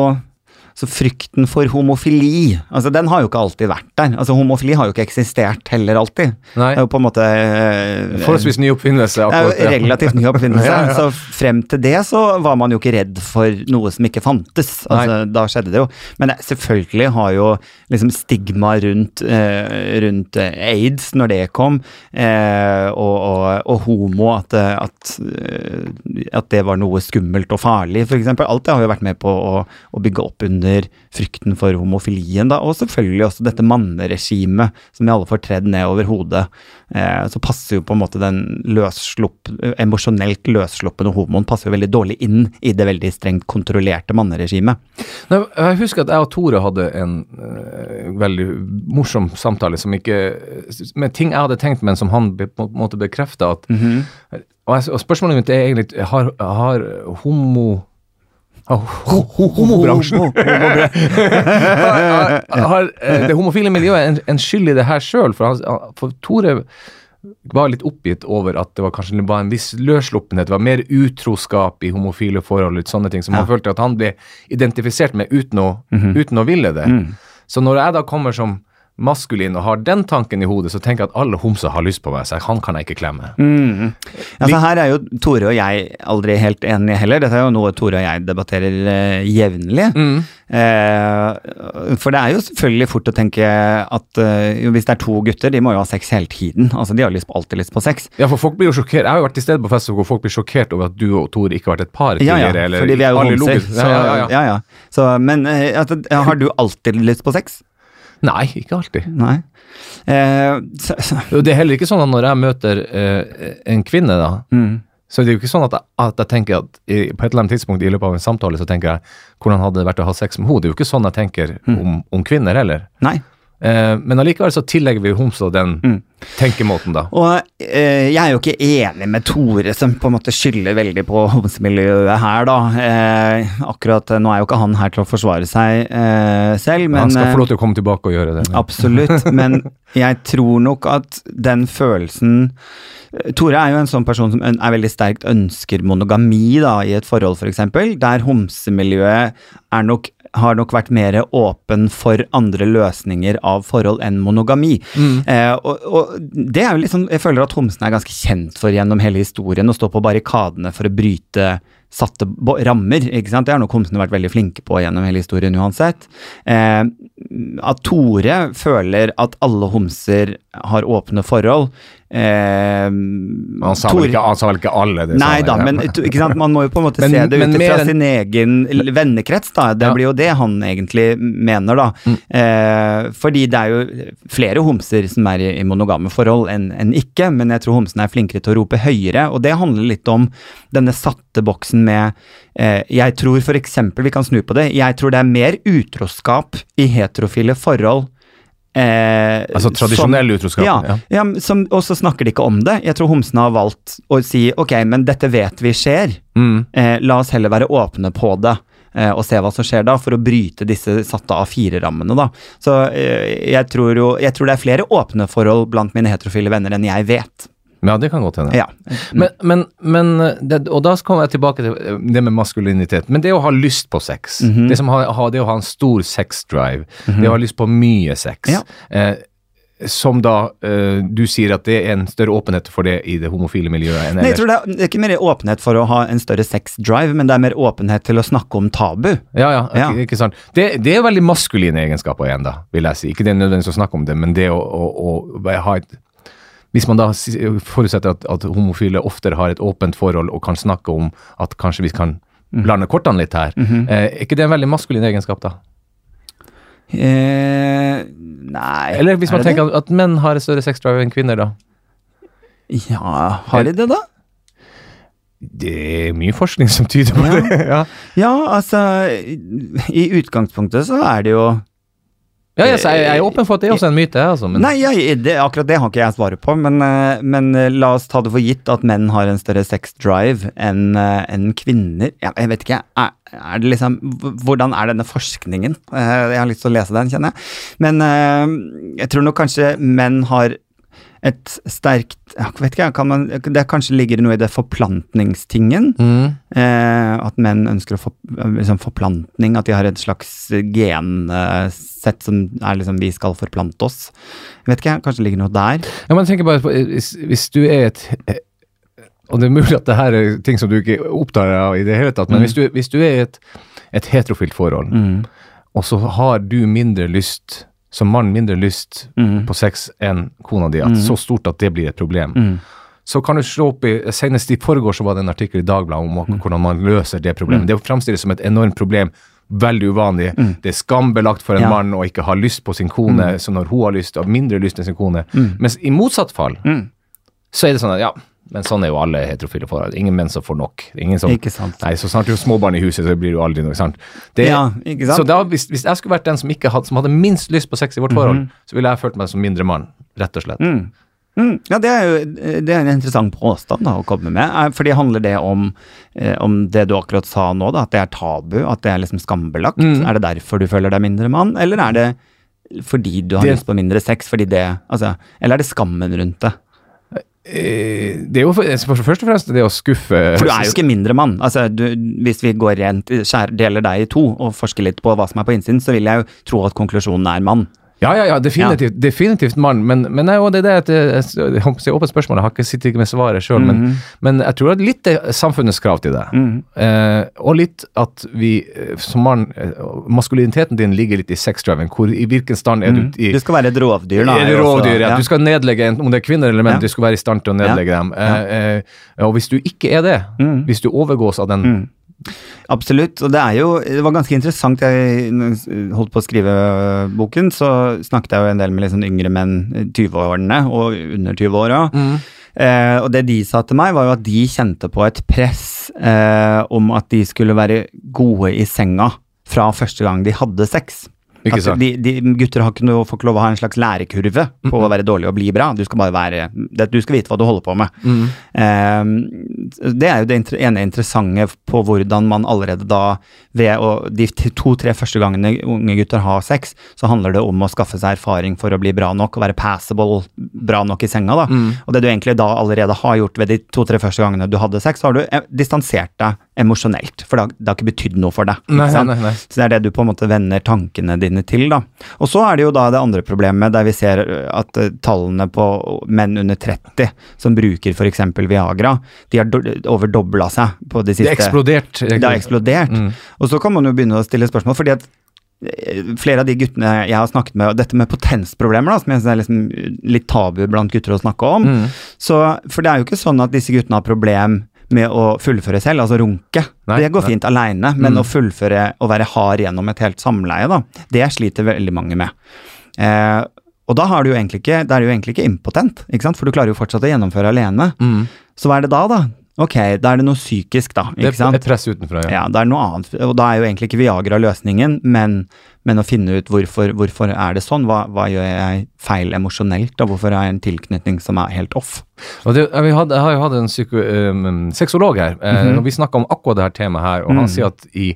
[0.78, 4.14] så frykten for homofili, altså den har jo ikke alltid vært der.
[4.20, 6.34] Altså Homofili har jo ikke eksistert heller alltid.
[6.56, 6.70] Nei.
[6.74, 9.20] Det er jo på en måte eh, Forholdsvis ny oppfinnelse.
[9.20, 10.66] Det er akkurat jo relativt ny oppfinnelse.
[10.70, 10.94] Ja, ja.
[10.96, 14.70] Så frem til det så var man jo ikke redd for noe som ikke fantes.
[14.92, 15.88] Altså, da skjedde det jo.
[16.20, 17.48] Men det, selvfølgelig har jo
[17.92, 21.80] liksom stigma rundt, eh, rundt eh, aids, når det kom,
[22.14, 27.60] eh, og, og, og homo, at, det- at, eh, at det var noe skummelt og
[27.62, 28.30] farlig, f.eks.
[28.40, 30.59] Alt det har jo vært med på å, å bygge opp under
[31.14, 32.60] frykten for homofilien, da.
[32.62, 36.44] Og selvfølgelig også dette manneregimet som vi alle får tredd ned over hodet.
[36.94, 41.90] Eh, så passer jo på en måte den løsslupp, emosjonelt løssluppende homoen passer jo veldig
[41.90, 44.80] dårlig inn i det veldig strengt kontrollerte manneregimet.
[45.30, 48.48] Jeg husker at jeg og Tore hadde en øh, veldig
[48.90, 50.18] morsom samtale som ikke
[50.98, 54.02] Med ting jeg hadde tenkt, men som han be, på en måte bekrefta at -hmm.
[54.66, 56.84] og, jeg, og spørsmålet mitt er egentlig Har, har
[57.22, 57.82] homo
[58.70, 60.20] homobransjen
[62.70, 65.34] har, eh, det homofile miljøet en, en skyld i det her sjøl?
[65.36, 65.58] For,
[65.98, 66.62] for Tore
[67.52, 70.80] var litt oppgitt over at det var kanskje bare en viss løssluppenhet, det var mer
[70.88, 74.14] utroskap i homofile forhold, litt sånne ting, som han følte at han ble
[74.48, 76.86] identifisert med uten å, uten å ville det.
[77.50, 78.60] Så når jeg da kommer som
[79.00, 82.02] maskulin og har den tanken i hodet, så tenker jeg at alle homser har lyst
[82.04, 83.32] på meg, så han kan jeg ikke klemme.
[83.40, 83.94] Mm.
[84.40, 87.22] Altså, her er jo Tore og jeg aldri helt enige heller.
[87.24, 89.88] Dette er jo noe Tore og jeg debatterer eh, jevnlig.
[90.50, 95.20] Eh, for det er jo selvfølgelig fort å tenke at eh, hvis det er to
[95.26, 96.70] gutter, de må jo ha sex hele tiden.
[96.74, 98.10] Altså, De har lyst på, alltid lyst på sex.
[98.20, 99.04] Ja, for folk blir jo sjokkert.
[99.04, 101.08] Jeg har jo vært til stede på fest hvor folk blir sjokkert over at du
[101.22, 102.52] og Tore ikke har vært et par tidligere.
[102.52, 103.64] ja, eller fordi vi er jo homser.
[103.70, 104.28] Så, Ja, ja, ja.
[104.30, 104.86] ja, ja.
[104.92, 107.60] Så, men at, har du alltid lyst på sex?
[108.26, 109.08] Nei, ikke alltid.
[109.16, 109.38] Nei.
[110.04, 114.16] Eh, så, så, Det er heller ikke sånn at når jeg møter eh, en kvinne,
[114.20, 114.72] da, mm.
[115.08, 117.32] så det er jo ikke sånn at jeg, at jeg tenker at i, på et
[117.32, 120.04] eller annet tidspunkt i løpet av en samtale så tenker jeg hvordan hadde det vært
[120.04, 120.62] å ha sex med henne.
[120.62, 122.88] Det er jo ikke sånn jeg tenker om, om kvinner heller.
[123.04, 123.18] Nei.
[123.60, 125.78] Eh, men allikevel så tillegger vi Homså den
[126.38, 127.06] tenkemåten, da.
[127.16, 131.04] Og eh, jeg er jo ikke enig med Tore, som på en måte skylder veldig
[131.08, 132.58] på homsemiljøet her, da.
[132.84, 136.88] Eh, akkurat eh, nå er jo ikke han her til å forsvare seg eh, selv,
[136.92, 138.46] men Han skal eh, få lov til å komme tilbake og gjøre det.
[138.56, 139.60] Absolutt, men
[139.96, 142.48] jeg tror nok at den følelsen
[143.34, 147.08] Tore er jo en sånn person som er veldig sterkt ønsker monogami da, i et
[147.08, 147.58] forhold, f.eks.,
[147.98, 154.20] der homsemiljøet er nok har nok vært mer åpen for andre løsninger av forhold enn
[154.22, 154.76] monogami.
[155.26, 158.74] Eh, og, og det er jo sånn, Jeg føler at homsene er ganske kjent for
[158.74, 161.58] gjennom hele historien å stå på barrikadene for å bryte
[161.90, 162.26] satte
[162.64, 163.02] rammer.
[163.10, 163.48] ikke sant?
[163.48, 166.06] Det har nok homsene vært veldig flinke på gjennom hele historien uansett.
[166.46, 171.70] Eh, at Tore føler at alle homser har åpne forhold.
[172.10, 176.18] Eh, Han sa, vel ikke, han sa vel ikke alle, det Nei da, men ikke
[176.18, 176.34] sant?
[176.40, 178.56] man må jo på en måte Men- se det ut fra sin egen
[178.96, 179.68] vennekrets, da.
[179.78, 179.92] Det Ja.
[179.94, 181.86] blir jo det han egentlig mener, da.
[182.04, 182.16] Mm.
[182.40, 186.92] Eh, fordi det er jo flere homser som er i, i monogame forhold enn en
[186.98, 190.08] ikke, men jeg tror homsene er flinkere til å rope høyere, og det handler litt
[190.10, 190.26] om
[190.74, 192.12] denne satte boksen med
[192.58, 196.56] eh, Jeg tror eksempel, vi kan snu på det, jeg tror det er mer utroskap
[196.76, 198.08] i heterofile forhold.
[198.74, 200.64] Eh, Altså tradisjonell utroskap.
[200.64, 200.98] ja, ja.
[201.08, 201.24] ja.
[201.40, 202.80] som, og så snakker de ikke om det.
[202.86, 206.14] Jeg tror homsene har valgt å si ok, men dette vet vi skjer.
[206.38, 206.66] Mm.
[206.72, 208.56] Eh, la oss heller være åpne på det.
[208.94, 212.14] eh, Og se hva som skjer da, for å bryte disse satte av fire-rammene.
[212.16, 212.28] da.
[212.62, 216.50] Så eh, jeg tror jo Jeg tror det er flere åpne forhold blant mine heterofile
[216.50, 217.48] venner enn jeg vet.
[217.82, 218.52] Ja, det kan godt hende.
[218.56, 218.66] Ja.
[219.12, 220.10] Men, men, men
[220.42, 223.08] det, Og da kommer jeg tilbake til eh, det med maskulinitet.
[223.08, 224.68] Men det å ha lyst på sex, Mhm.
[224.68, 228.16] det, som ha, det å ha en stor sexdrive, det å ha lyst på mye
[228.16, 228.62] sex Ja.
[228.90, 229.16] eh,
[229.88, 233.30] Som da eh, du sier at det er en større åpenhet for det i det
[233.32, 236.02] homofile miljøet Nei, jeg tror det er, det er ikke mer åpenhet for å ha
[236.04, 239.14] en større sex-drive, men det er mer åpenhet til å snakke om tabu.
[239.32, 239.88] Ja, ja, Ja.
[239.94, 240.34] Ikke, ikke sant.
[240.52, 243.08] Det, det er veldig maskuline egenskaper igjen, da, vil jeg si.
[243.14, 245.96] Ikke det er nødvendigvis å snakke om det, men det å, å, å ha et
[246.72, 250.92] Hvis man da forutsetter at, at homofile oftere har et åpent forhold og kan snakke
[250.94, 251.08] om
[251.42, 255.02] at kanskje vi kan blande kortene litt her, eh, er ikke det en veldig maskulin
[255.06, 255.56] egenskap, da?
[256.90, 258.00] Eh,
[258.50, 261.50] nei Eller hvis man tenker at, at menn har et større sexdrive enn kvinner, da?
[262.70, 263.98] Ja, har de det, da?
[265.40, 265.74] Det
[266.10, 267.38] er mye forskning som tyder på Ja.
[267.40, 267.60] det.
[267.72, 267.80] ja.
[268.18, 268.80] Ja, altså
[269.88, 271.44] I utgangspunktet så er det jo
[272.60, 274.50] Ja, yes, jeg, jeg er åpen for at det er også en myte, jeg, altså.
[274.52, 277.70] Men, Nei, jeg, det, akkurat det har ikke jeg svaret på, men, eh, men eh,
[277.72, 281.50] la oss ta det for gitt at menn har en større sex drive enn en
[281.56, 282.12] kvinner.
[282.22, 283.98] Ja, jeg vet ikke, er, er det liksom
[284.44, 285.76] Hvordan er denne forskningen?
[285.94, 287.48] Eh, Jeg har lyst til å lese den, kjenner jeg.
[287.82, 288.56] Men eh,
[289.02, 290.58] jeg tror nok kanskje menn har
[291.26, 295.90] et sterkt jeg vet ikke, kan man, Det kanskje ligger noe i det forplantningstingen.
[295.98, 296.36] mm.
[296.56, 298.12] Eh, at menn ønsker å få
[298.56, 300.30] liksom forplantning, at de har et slags
[300.74, 304.10] gensett som er liksom vi skal forplante oss.
[304.64, 305.84] Jeg vet ikke, kanskje det ligger noe der.
[306.08, 308.06] Ja, men tenk tenker bare på, hvis, hvis du er et
[309.30, 311.84] Og det er mulig at det her er ting som du ikke opptar av i
[311.86, 312.46] det hele tatt, men Mm.
[312.48, 313.38] hvis, du, hvis du er i et,
[313.94, 314.90] et heterofilt forhold,
[315.74, 319.46] og så har du mindre lyst, som mann mindre lyst Mm.
[319.46, 322.58] på sex enn kona di, at så stort at det blir et problem,
[323.04, 325.62] så kan du slå opp i Senest i forgårs så var det en artikkel i
[325.66, 326.38] Dagbladet om Mm.
[326.40, 327.66] hvordan man løser det problemet.
[327.66, 329.10] Det fremstilles som et enormt problem.
[329.52, 330.34] Veldig uvanlig.
[330.62, 331.68] Det er skambelagt for en Mm.
[331.68, 331.68] Ja.
[331.70, 334.60] mann å ikke ha lyst på sin kone, så når hun har lyst, har mindre
[334.60, 335.24] lyst enn sin kone.
[335.58, 336.90] Mens i motsatt fall, Mm.
[337.52, 338.12] så er det sånn at ja,
[338.50, 339.94] men sånn er jo alle heterofile forhold.
[339.94, 340.84] Ingen menn som får nok.
[340.98, 341.76] Ingen som, Ikke sant.
[341.84, 343.96] Nei, så snart du har småbarn i huset, så blir det jo aldri noe, sant.
[344.34, 345.22] Det, Ja, ikke sant?
[345.22, 347.78] Så da, hvis, hvis jeg skulle vært den som, hadde, som hadde minst lyst på
[347.78, 349.88] sex i vårt forhold, så ville jeg følt meg som mindre mann,
[350.18, 350.60] rett og slett.
[350.60, 350.90] Mm.
[351.38, 351.52] Mm.
[351.70, 352.14] Ja, det er jo
[352.66, 354.42] det er en interessant påstand da, å komme med.
[354.50, 355.68] Eh, Fordi handler det om,
[356.18, 358.98] eh, om det du akkurat sa nå, da, at det er tabu, at det er
[359.04, 359.78] liksom skambelagt?
[359.78, 360.02] Mm.
[360.10, 362.08] Er det derfor du føler deg mindre mann, eller er det
[362.86, 364.28] fordi du har Det- lyst på mindre sex?
[364.28, 366.52] Fordi det, altså, eller er det skammen rundt det?
[367.50, 370.68] Eh, Det er jo for, for, først og fremst det å skuffe For du er
[370.68, 371.36] jo ikke mindre mann.
[371.42, 373.10] Altså, hvis vi går rent,
[373.58, 376.06] deler deg i to og forsker litt på hva som er på innsiden, så vil
[376.06, 377.66] jeg jo tro at konklusjonen er mann.
[378.00, 381.52] Ja, ja, ja, definitivt, definitivt mann, men, men nei, det er det at jeg, jeg,
[381.58, 384.72] jeg si åpent spørsmål, jeg har ikke sittet med svaret sjøl, men, men jeg tror
[384.72, 386.22] at litt er samfunnets krav til det.
[386.80, 389.76] Eh, og litt at vi eh, som mann eh,
[390.08, 391.90] Maskuliniteten din ligger litt i sexdriven.
[391.92, 394.38] Hvor, I hvilken stand er du i Du skal være et rovdyr, da.
[394.40, 395.12] er rovdyr, ja.
[395.12, 395.20] ja.
[395.20, 396.84] Du skal nedlegge, enten om det er kvinner eller menn, Ja.
[396.88, 398.14] du skal være i stand til å nedlegge dem.
[398.16, 400.64] Eh, eh, og hvis du ikke er det, Mm.
[400.64, 401.90] hvis du overgås av den
[402.70, 404.82] Absolutt, og det er jo Det var ganske interessant.
[404.84, 405.30] Jeg
[405.96, 406.52] holdt på å skrive
[407.16, 407.70] boken, så
[408.06, 409.56] snakket jeg jo en del med litt sånn yngre menn,
[409.96, 411.80] 20-årene og under 20-åra.
[412.60, 415.64] Eh, og det de sa til meg, var jo at de kjente på et press
[415.96, 419.12] eh, om at de skulle være gode i senga
[419.50, 421.04] fra første gang de hadde sex.
[421.44, 424.44] At de, de, gutter har ikke noe, får ikke lov å ha en slags lærekurve
[424.66, 425.70] på å være dårlig og bli bra.
[425.76, 428.02] Du skal bare være det, Du skal vite hva du holder på med.
[428.52, 433.16] Eh, det er jo det ene interessante på hvordan man allerede da
[433.56, 437.70] ved å, De to-tre første gangene unge gutter har sex, så handler det om å
[437.72, 441.38] skaffe seg erfaring for å bli bra nok og være passable bra nok i senga.
[441.40, 441.48] da.
[441.86, 444.82] Og det du egentlig da allerede har gjort ved de to-tre første gangene du hadde
[444.82, 448.18] sex, så har du eh, distansert deg emosjonelt, for det har, det har ikke betydd
[448.22, 448.60] noe for deg.
[448.68, 449.32] Nei, nei, nei.
[449.40, 451.80] Så det er det du på en måte vender tankene dine til, da.
[452.20, 455.68] Og så er det jo da det andre problemet, der vi ser at tallene på
[456.08, 458.22] menn under 30 som bruker f.eks.
[458.40, 458.96] Viagra,
[459.30, 459.62] de har do
[460.50, 462.04] seg på de siste Det har er eksplodert.
[462.08, 462.94] Det har eksplodert.
[462.94, 463.10] Mm.
[463.40, 465.08] Og så kan man jo begynne å stille spørsmål, fordi at
[466.16, 469.20] flere av de guttene jeg har snakket med, og dette med potensproblemer, da, som jeg
[469.20, 469.58] synes er liksom
[470.14, 471.88] litt tabu blant gutter å snakke om, Mm.
[472.18, 472.38] så,
[472.70, 476.00] for det er jo ikke sånn at disse guttene har problem med å fullføre selv,
[476.02, 476.64] altså runke.
[476.90, 477.30] Nei, det går nei.
[477.34, 478.20] fint aleine, men Mm.
[478.20, 482.30] å fullføre og være hard gjennom et helt samleie, da, det sliter veldig mange med.
[482.98, 483.44] Eh,
[483.90, 486.22] og da har du jo egentlig ikke, da er du jo egentlig ikke impotent, ikke
[486.22, 486.36] sant?
[486.36, 487.92] for du klarer jo fortsatt å gjennomføre alene.
[488.00, 488.26] Mm.
[488.56, 489.20] Så hva er det da, da?
[489.60, 491.10] Ok, da er det noe psykisk, da.
[491.16, 491.56] Det ikke sant?
[491.56, 492.30] er et press utenfra, ja.
[492.38, 493.10] Ja, det er noe annet.
[493.26, 495.36] Og da er jo egentlig ikke Viagra løsningen, men,
[495.88, 497.84] men å finne ut hvorfor, hvorfor er det sånn.
[497.90, 501.76] Hva, hva gjør jeg feil emosjonelt, og hvorfor har jeg en tilknytning som er helt
[501.76, 502.00] off?
[502.44, 505.78] Og det, jeg, hadde, jeg har jo hatt en psyko, um, sexolog her, mm -hmm.
[505.78, 507.38] og vi snakka om akkurat det her temaet her, og Mm.
[507.38, 508.14] han sier at i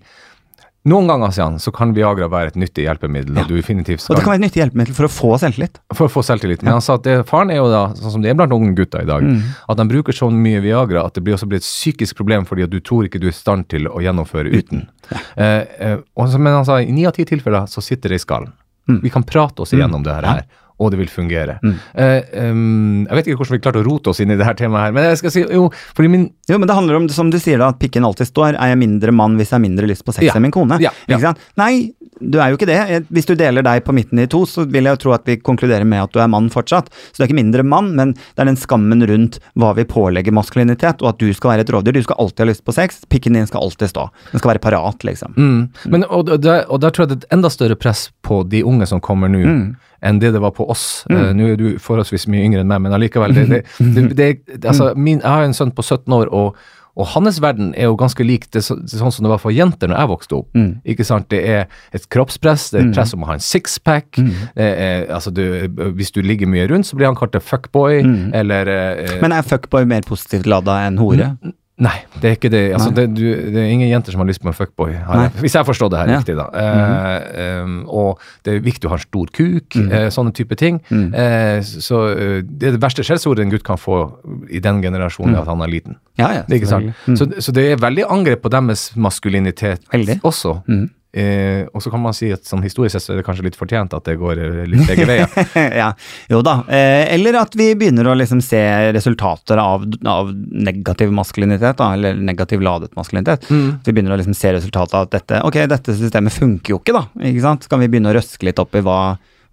[0.85, 4.25] noen ganger Sian, så kan Viagra være et nyttig hjelpemiddel, og du definitivt Og det
[4.25, 5.79] kan være et nyttig hjelpemiddel for å få selvtillit.
[5.95, 6.63] for å få selvtillit.
[6.63, 8.75] Men han sa at det, faren er jo da, sånn som det er blant unge
[8.77, 9.41] gutter i dag, Mm.
[9.69, 12.65] at de bruker så mye Viagra at det blir også blir et psykisk problem fordi
[12.65, 14.89] at du tror ikke du er i stand til å gjennomføre uten.
[15.37, 18.21] Eh, eh, og så, men han sa i ni av ti tilfeller så sitter det
[18.21, 18.53] i skallen.
[18.89, 19.01] Mm.
[19.03, 20.33] Vi kan prate oss igjennom det her, Ja.
[20.35, 20.45] her,
[20.83, 21.59] og det vil fungere.
[21.63, 21.75] Mm.
[21.95, 22.21] Uh,
[22.51, 24.89] um, jeg vet ikke hvordan vi klarte å rote oss inn i det her temaet
[24.89, 27.39] her, men jeg skal si jo, fordi min Jo, men det handler om, som du
[27.41, 28.59] sier da, at pikken alltid står.
[28.61, 30.35] Er jeg mindre mann hvis jeg har mindre lyst på sex Ja.
[30.37, 30.77] enn min kone?
[30.83, 31.31] Ja, ja.
[31.57, 33.07] Nei, du er jo ikke det.
[33.09, 35.39] Hvis du deler deg på midten i to, så vil jeg jo tro at vi
[35.41, 36.91] konkluderer med at du er mann fortsatt.
[36.93, 40.37] Så du er ikke mindre mann, men det er den skammen rundt hva vi pålegger
[40.37, 41.97] maskulinitet, og at du skal være et rovdyr.
[41.97, 43.01] Du skal alltid ha lyst på sex.
[43.09, 44.05] Pikken din skal alltid stå.
[44.35, 45.33] Den skal være parat, liksom.
[45.41, 45.63] Mm.
[45.97, 48.43] Men, og, og, der, og der tror jeg det er et enda større press på
[48.53, 49.67] de unge som kommer nå, Mm.
[50.03, 51.05] Enn det det var på oss.
[51.11, 51.17] Mm.
[51.17, 53.35] Uh, nå er du forholdsvis mye yngre enn meg, men allikevel.
[53.35, 53.61] Det, det,
[54.17, 56.57] det, det, altså, min, jeg har en sønn på 17 år, og,
[56.97, 59.89] og hans verden er jo ganske lik det, så- sånn som det var for jenter
[59.91, 60.49] når jeg vokste opp.
[60.55, 60.69] Mm.
[60.87, 61.27] Ikke sant?
[61.29, 62.95] Det er et kroppspress, det er et Mm.
[62.95, 64.15] press om å ha en sixpack.
[64.19, 64.31] Mm.
[64.57, 65.43] Er, altså, du,
[65.99, 68.31] hvis du ligger mye rundt, så blir han kalt fuckboy, Mm.
[68.35, 71.33] eller eh, Men er fuckboy mer positivt lada enn hore?
[71.83, 72.61] Nei, det er ikke det.
[72.77, 75.57] Altså, det, du, det er ingen jenter som har lyst på en fuckboy, jeg- hvis
[75.57, 76.37] jeg forstår det her riktig.
[76.39, 76.45] da.
[76.55, 79.91] Eh, em, og det er viktig å ha en stor kuk, mm.
[79.91, 80.79] eh, sånne type ting.
[80.91, 81.09] Mm.
[81.15, 83.99] Eh, så eh, Det er det verste skjellsordet en gutt kan få
[84.51, 85.41] i den generasjonen, Mm.
[85.43, 85.97] at han er liten.
[86.17, 86.43] Ja, ja.
[86.47, 87.17] Mm.
[87.19, 90.21] Så, så det er veldig angrep på deres maskulinitet Veldig.
[90.23, 90.61] også.
[91.15, 93.59] Eh, og så kan man si at sånn historisk sett så er det kanskje litt
[93.59, 95.31] fortjent at det går eh, litt begge veier.
[95.83, 95.93] ja,
[96.33, 96.57] jo da.
[96.67, 98.63] Eh, eller at vi begynner å liksom se
[98.97, 103.47] resultater av, av negativ maskulinitet, da, eller negativ ladet maskulinitet.
[103.47, 103.69] Mm.
[103.87, 106.97] Vi begynner å liksom se resultatet av at dette, ok, dette systemet funker jo ikke,
[106.99, 107.07] da.
[107.31, 107.63] ikke sant?
[107.63, 108.99] Så kan vi begynne å røske litt opp i hva,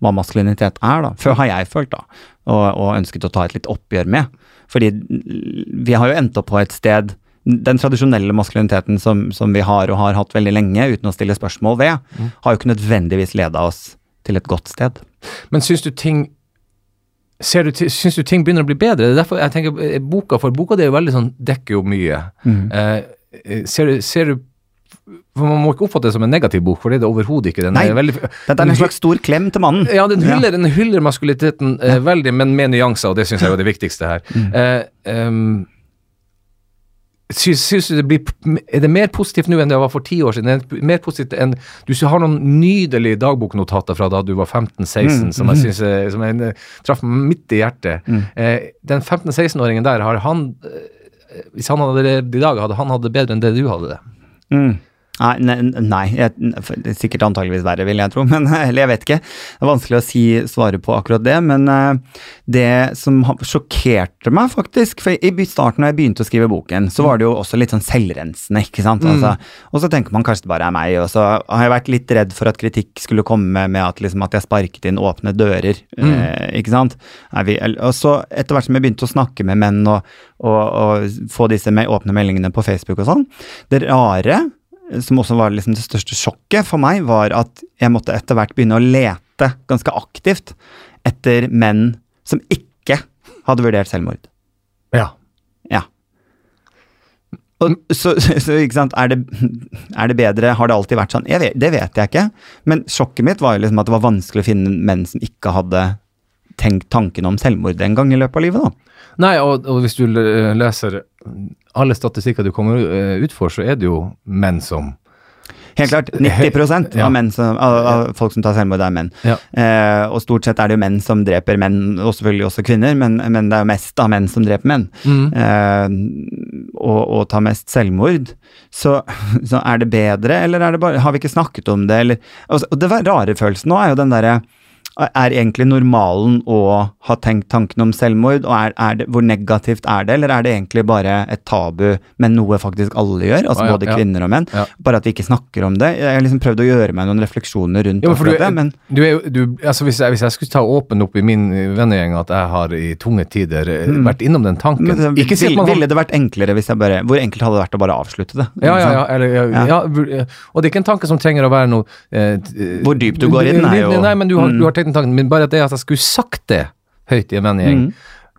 [0.01, 1.13] hva maskulinitet er, da.
[1.21, 4.33] Før har jeg følt, da, og, og ønsket å ta et litt oppgjør med.
[4.71, 7.13] Fordi vi har jo endt opp på et sted
[7.45, 11.33] den tradisjonelle maskuliniteten som, som vi har og har hatt veldig lenge, uten å stille
[11.37, 12.29] spørsmål ved, Mm.
[12.43, 14.99] har jo ikke nødvendigvis leda oss til et godt sted.
[15.51, 16.29] Men syns du ting
[17.41, 19.07] Ser du, syns du ting begynner å bli bedre?
[19.07, 21.73] Det er derfor jeg tenker eh, boka, for boka det er jo veldig sånn, dekker
[21.73, 22.19] jo mye.
[22.45, 22.59] Mm.
[22.69, 24.35] eh, ser, du, ser du
[25.33, 27.49] for Man må ikke oppfatte det som en negativ bok, for det er det overhodet
[27.49, 27.63] ikke.
[27.65, 28.13] Den Nei, er veldig,
[28.45, 29.87] Dette er en slags stor klem til mannen.
[29.89, 33.49] ja, den hyller, den hyller maskuliteten eh, veldig, men med nyanser, og det syns jeg
[33.49, 34.21] er det viktigste her.
[34.35, 34.45] Mm.
[34.61, 34.83] Eh,
[35.15, 35.41] em,
[37.37, 40.19] syns, syns du det blir, er det mer positivt nå enn det var for ti
[40.25, 40.49] år siden?
[40.49, 41.55] Er det mer positivt enn,
[41.87, 46.09] Du har noen nydelige dagboknotater fra da du var 15-16, Mm, som jeg synes er-
[46.11, 46.53] som jeg, eh,
[46.83, 48.01] traff midt i hjertet.
[48.07, 48.23] Mm.
[48.35, 50.87] Eh, den 15-16-åringen der, har han eh,
[51.55, 53.87] Hvis han hadde levd i dag, hadde han hatt det bedre enn det du hadde
[53.93, 53.99] det?
[54.51, 54.79] Mm.
[55.19, 58.23] Nei, nei, nei jeg, er sikkert antageligvis verre, vil jeg tro.
[58.29, 59.17] Men, eller jeg vet ikke.
[59.21, 61.35] Det er vanskelig å si, svare på akkurat det.
[61.45, 66.49] Men eh, det som sjokkerte meg, faktisk For i starten, når jeg begynte å skrive
[66.51, 69.05] boken, så var det jo også litt sånn selvrensende, ikke sant.
[69.05, 69.17] Mm.
[69.17, 70.95] Altså, og så tenker man kanskje det bare er meg.
[71.03, 74.23] Og så har jeg vært litt redd for at kritikk skulle komme med at, liksom,
[74.25, 75.83] at jeg sparket inn åpne dører.
[75.99, 76.15] Mm.
[76.15, 76.97] Eh, ikke sant.
[77.45, 80.07] Vi, og så etter hvert som jeg begynte å snakke med menn og,
[80.41, 83.27] og, og få disse med åpne meldingene på Facebook og sånn,
[83.69, 84.41] det rare
[84.99, 88.53] som også var liksom det største sjokket for meg, var at jeg måtte etter hvert
[88.57, 90.53] begynne å lete ganske aktivt
[91.07, 91.95] etter menn
[92.27, 92.99] som ikke
[93.47, 94.27] hadde vurdert selvmord.
[94.95, 95.11] Ja.
[95.71, 95.85] Ja.
[97.61, 99.19] Og, så, så ikke sant, er det,
[99.95, 101.27] er det bedre, har det alltid vært sånn?
[101.29, 102.27] Vet, det vet jeg ikke.
[102.69, 105.55] Men sjokket mitt var jo liksom at det var vanskelig å finne menn som ikke
[105.55, 105.85] hadde
[106.61, 108.95] tenkt tanken om selvmord en gang i løpet av livet, da.
[109.21, 111.01] Nei, og, og hvis du l- leser
[111.75, 114.93] alle statistikker du kommer eh, ut for, så er det jo menn som
[115.79, 116.09] Helt klart.
[116.19, 117.05] 90 Ja.
[117.05, 119.07] av, menn som, av, av folk som tar selvmord, er menn.
[119.23, 119.37] Ja.
[119.55, 122.97] Eh, og stort sett er det jo menn som dreper menn, og selvfølgelig også kvinner,
[122.99, 124.83] men, men det er jo mest av menn som dreper menn.
[125.07, 125.23] Mm.
[125.31, 125.95] Eh,
[126.75, 128.33] og, og tar mest selvmord.
[128.67, 128.97] Så,
[129.47, 132.19] så er det bedre, eller er det bare, har vi ikke snakket om det, eller
[132.51, 134.41] altså, Og det rare følelsen nå er jo den derre
[134.99, 139.85] er egentlig normalen å ha tenkt tanken om selvmord, og er, er det, hvor negativt
[139.89, 143.63] er det, eller er det egentlig bare et tabu, men noe faktisk alle gjør, altså
[143.63, 143.95] Ah, ja, både ja.
[143.95, 144.65] kvinner og menn, Ja.
[144.83, 145.97] bare at vi ikke snakker om det.
[145.97, 149.01] Jeg har liksom prøvd å gjøre meg noen refleksjoner rundt for du, det, men du
[149.05, 152.29] er, du, altså hvis, jeg, hvis jeg skulle ta åpen opp i min vennegjeng at
[152.35, 154.01] jeg har i tunge tider mm.
[154.05, 156.67] vært innom den tanken men det, Ikke vil, man har ville det vært enklere hvis
[156.71, 158.47] jeg bare Hvor enkelt hadde det vært å bare avslutte det?
[158.65, 159.35] ja, ja, ja, eller,
[160.19, 162.35] eh, Og det er ikke en tanke som trenger å være noe eh,
[162.85, 164.57] Hvor dypt du går i den, er jo- Nei, men du har, Mm.
[164.59, 165.13] du har tanken, tanke.
[165.21, 166.65] Men bare det at jeg skulle sagt det
[167.11, 167.93] høyt i en vennegjeng, Mm.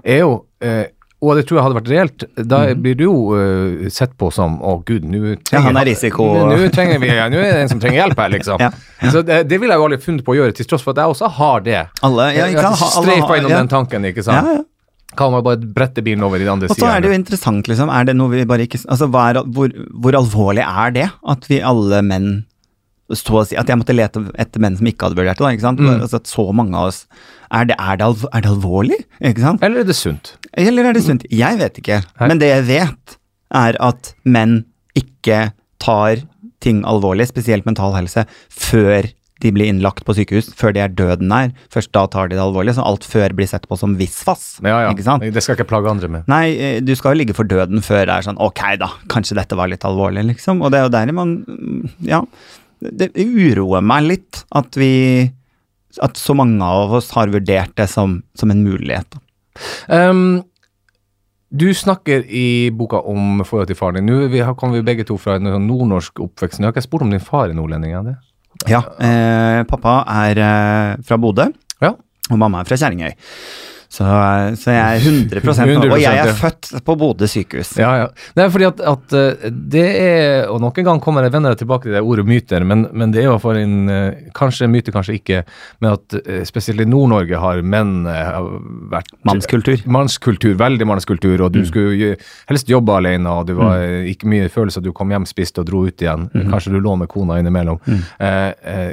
[0.05, 0.85] er jo eh,
[1.23, 2.25] og det tror jeg hadde vært reelt.
[2.49, 2.81] Da Mm.
[2.83, 6.49] blir du jo uh, sett på som Å, gud, nå trenger Ja, han er risiko-
[6.51, 8.59] Nå trenger vi ja, Nå er det en som trenger hjelp her, liksom.
[8.65, 8.71] Ja.
[9.09, 10.99] Så det, det ville jeg jo aldri funnet på å gjøre, til tross for at
[11.05, 11.87] jeg også har det.
[12.03, 13.61] Alle, ja, Jeg har streifa innom ja.
[13.63, 14.47] den tanken, ikke sant.
[14.51, 14.65] ja.
[15.15, 17.69] Kan man bare brette bilen over i den andre Og så er det jo interessant,
[17.69, 17.91] liksom.
[17.93, 21.07] Er det noe vi bare ikke Altså, hva er, hvor, hvor alvorlig er det?
[21.29, 22.31] At vi alle menn
[23.19, 25.63] så å si, At jeg måtte lete etter menn som ikke hadde vurdert det?
[25.63, 25.89] Mm.
[26.01, 27.05] Altså, at så mange av oss
[27.53, 29.01] Er det, er det, alv, er det alvorlig?
[29.21, 29.65] Ikke sant?
[29.65, 30.35] Eller er det sunt?
[30.59, 31.27] Eller er det sunt?
[31.33, 32.03] Jeg vet ikke.
[32.21, 32.29] Hei.
[32.31, 33.17] Men det jeg vet,
[33.53, 34.63] er at menn
[34.99, 35.51] ikke
[35.83, 36.23] tar
[36.63, 39.11] ting alvorlig, spesielt mental helse, før
[39.43, 41.51] de blir innlagt på sykehus, før det er døden nær.
[41.73, 42.77] Først da tar de det alvorlig.
[42.77, 44.45] Så alt før blir sett på som visvas.
[44.63, 44.93] Ja, ja.
[44.95, 45.27] Ikke sant?
[45.35, 46.29] Det skal ikke plage andre med.
[46.31, 49.39] Nei, eh, du skal jo ligge for døden før det er sånn ok da, kanskje
[49.41, 50.63] dette var litt alvorlig, liksom.
[50.63, 51.39] Og det er jo der man
[52.07, 52.23] Ja.
[52.91, 55.31] Det uroer meg litt at vi
[56.03, 59.19] At så mange av oss har vurdert det som, som en mulighet.
[59.93, 60.41] Ehm,
[61.53, 64.07] du snakker i boka om forholdet til faren din.
[64.09, 66.59] Nå vi har- kommer vi begge to fra en sånn nordnorsk oppvekst.
[66.59, 67.93] Jeg har ikke spurt om din far er nordlending.
[67.93, 68.17] Er det?
[68.73, 71.53] Ja, eh, pappa er eh, fra Bodø,
[71.83, 71.93] Ja.
[72.31, 73.13] og mamma er fra Kjerringøy.
[73.93, 74.07] Så,
[74.57, 77.75] så jeg er 100, 100%, Og jeg er født på Bodø sykehus.
[77.77, 78.07] Ja, ja.
[78.33, 81.91] Det er fordi at, at eh, det er Og noen gang kommer jeg venner tilbake
[81.91, 85.19] til det ordet myter, men, men det er jo for en eh, Kanskje myte, kanskje
[85.19, 85.43] ikke,
[85.85, 88.49] men at eh, spesielt i Nord-Norge har menn har
[88.93, 89.85] vært Mannskultur.
[89.93, 92.15] Mannskultur, veldig mannskultur, og du skulle
[92.49, 94.09] helst jobbe alene, og det var mm.
[94.15, 96.29] ikke mye følelse at du kom hjem, spiste og dro ut igjen.
[96.33, 97.81] Kanskje du lå med kona innimellom.
[98.19, 98.93] Eh, eh,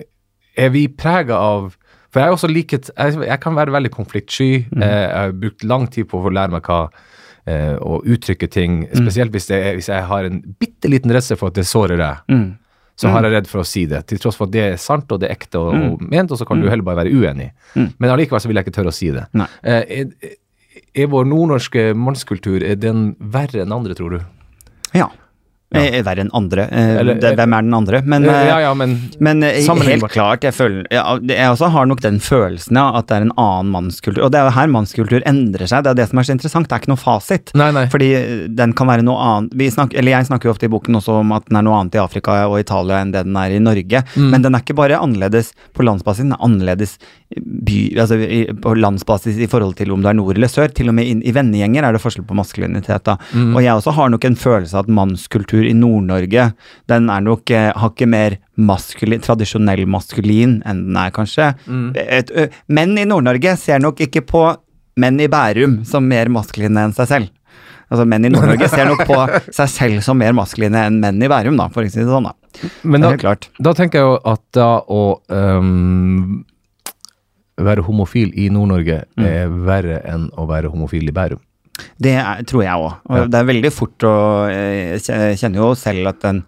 [0.59, 1.75] er vi prega av
[2.09, 4.49] For jeg er også liket jeg, jeg kan være veldig konfliktsky.
[4.79, 6.79] Eh, jeg har brukt lang tid på å lære meg hva
[7.45, 11.53] eh, å uttrykke ting, spesielt hvis, det hvis jeg har en bitte liten redsel for
[11.53, 12.25] at det sårer deg.
[12.33, 12.49] Mm.
[12.99, 15.07] Så har jeg redd for å si det, til tross for at det er sant
[15.15, 17.47] og det er ekte og, og ment, og så kan du heller bare være uenig.
[17.71, 17.93] Mm.
[17.95, 19.23] Men allikevel så vil jeg ikke tørre å si det.
[19.63, 20.33] Eh, er,
[20.91, 24.19] er vår nordnorske mannskultur er den verre enn andre, tror du?
[24.97, 25.07] Ja.
[25.69, 26.63] Eh, Verre enn andre.
[26.71, 28.01] Eh, Eller- det, hvem er den andre?
[28.01, 32.01] Men, eh, ja, ja, men Men eh, helt klart, jeg føler Jeg også har nok
[32.01, 34.23] den følelsen ja, at det er en annen mannskultur.
[34.25, 35.83] Og det er jo her mannskultur endrer seg.
[35.83, 36.67] Det er det som er så interessant.
[36.69, 37.53] Det er ikke noe fasit.
[37.53, 37.85] Nei, nei.
[37.85, 40.73] Fordi eh, den kan være noe annet vi snak, Eller jeg snakker jo ofte i
[40.73, 43.37] boken også om at den er noe annet i Afrika og Italia enn det den
[43.37, 44.03] er i Norge.
[44.15, 44.29] Mm.
[44.31, 46.97] Men den er ikke bare annerledes på landsbasis, den er annerledes
[47.37, 48.17] by, altså
[48.63, 50.73] på landsbasis i forhold til om du er nord eller sør.
[50.73, 53.03] Til og med inn, i vennegjenger er det forskjell på maskulinitet.
[53.05, 53.17] da.
[53.33, 53.53] Mm.
[53.55, 56.45] Og jeg også har nok en følelse av at mannskultur i Nord-Norge,
[56.87, 61.51] den er nok eh, har ikke mer maskulin, tradisjonell maskulin enn den er, kanskje.
[61.67, 61.89] Mm.
[61.99, 64.45] Et, ø, menn i Nord-Norge ser nok ikke på
[64.99, 67.29] menn i Bærum som mer maskuline enn seg selv.
[67.89, 69.15] Altså Menn i Nord-Norge ser nok på
[69.57, 72.27] seg selv som mer maskuline enn menn i Bærum, da, for å si det sånn.
[72.29, 72.69] da.
[72.83, 73.47] Men da, klart.
[73.57, 74.99] da tenker jeg jo at da å
[75.33, 76.43] um,
[77.59, 79.25] være homofil i Nord-Norge Mm.
[79.25, 81.41] er verre enn å være homofil i Bærum.
[82.01, 82.93] Det er, tror jeg òg.
[83.09, 83.25] Og Ja.
[83.25, 84.13] det er veldig fort å
[84.51, 86.43] eh, Jeg kjenner jo selv at den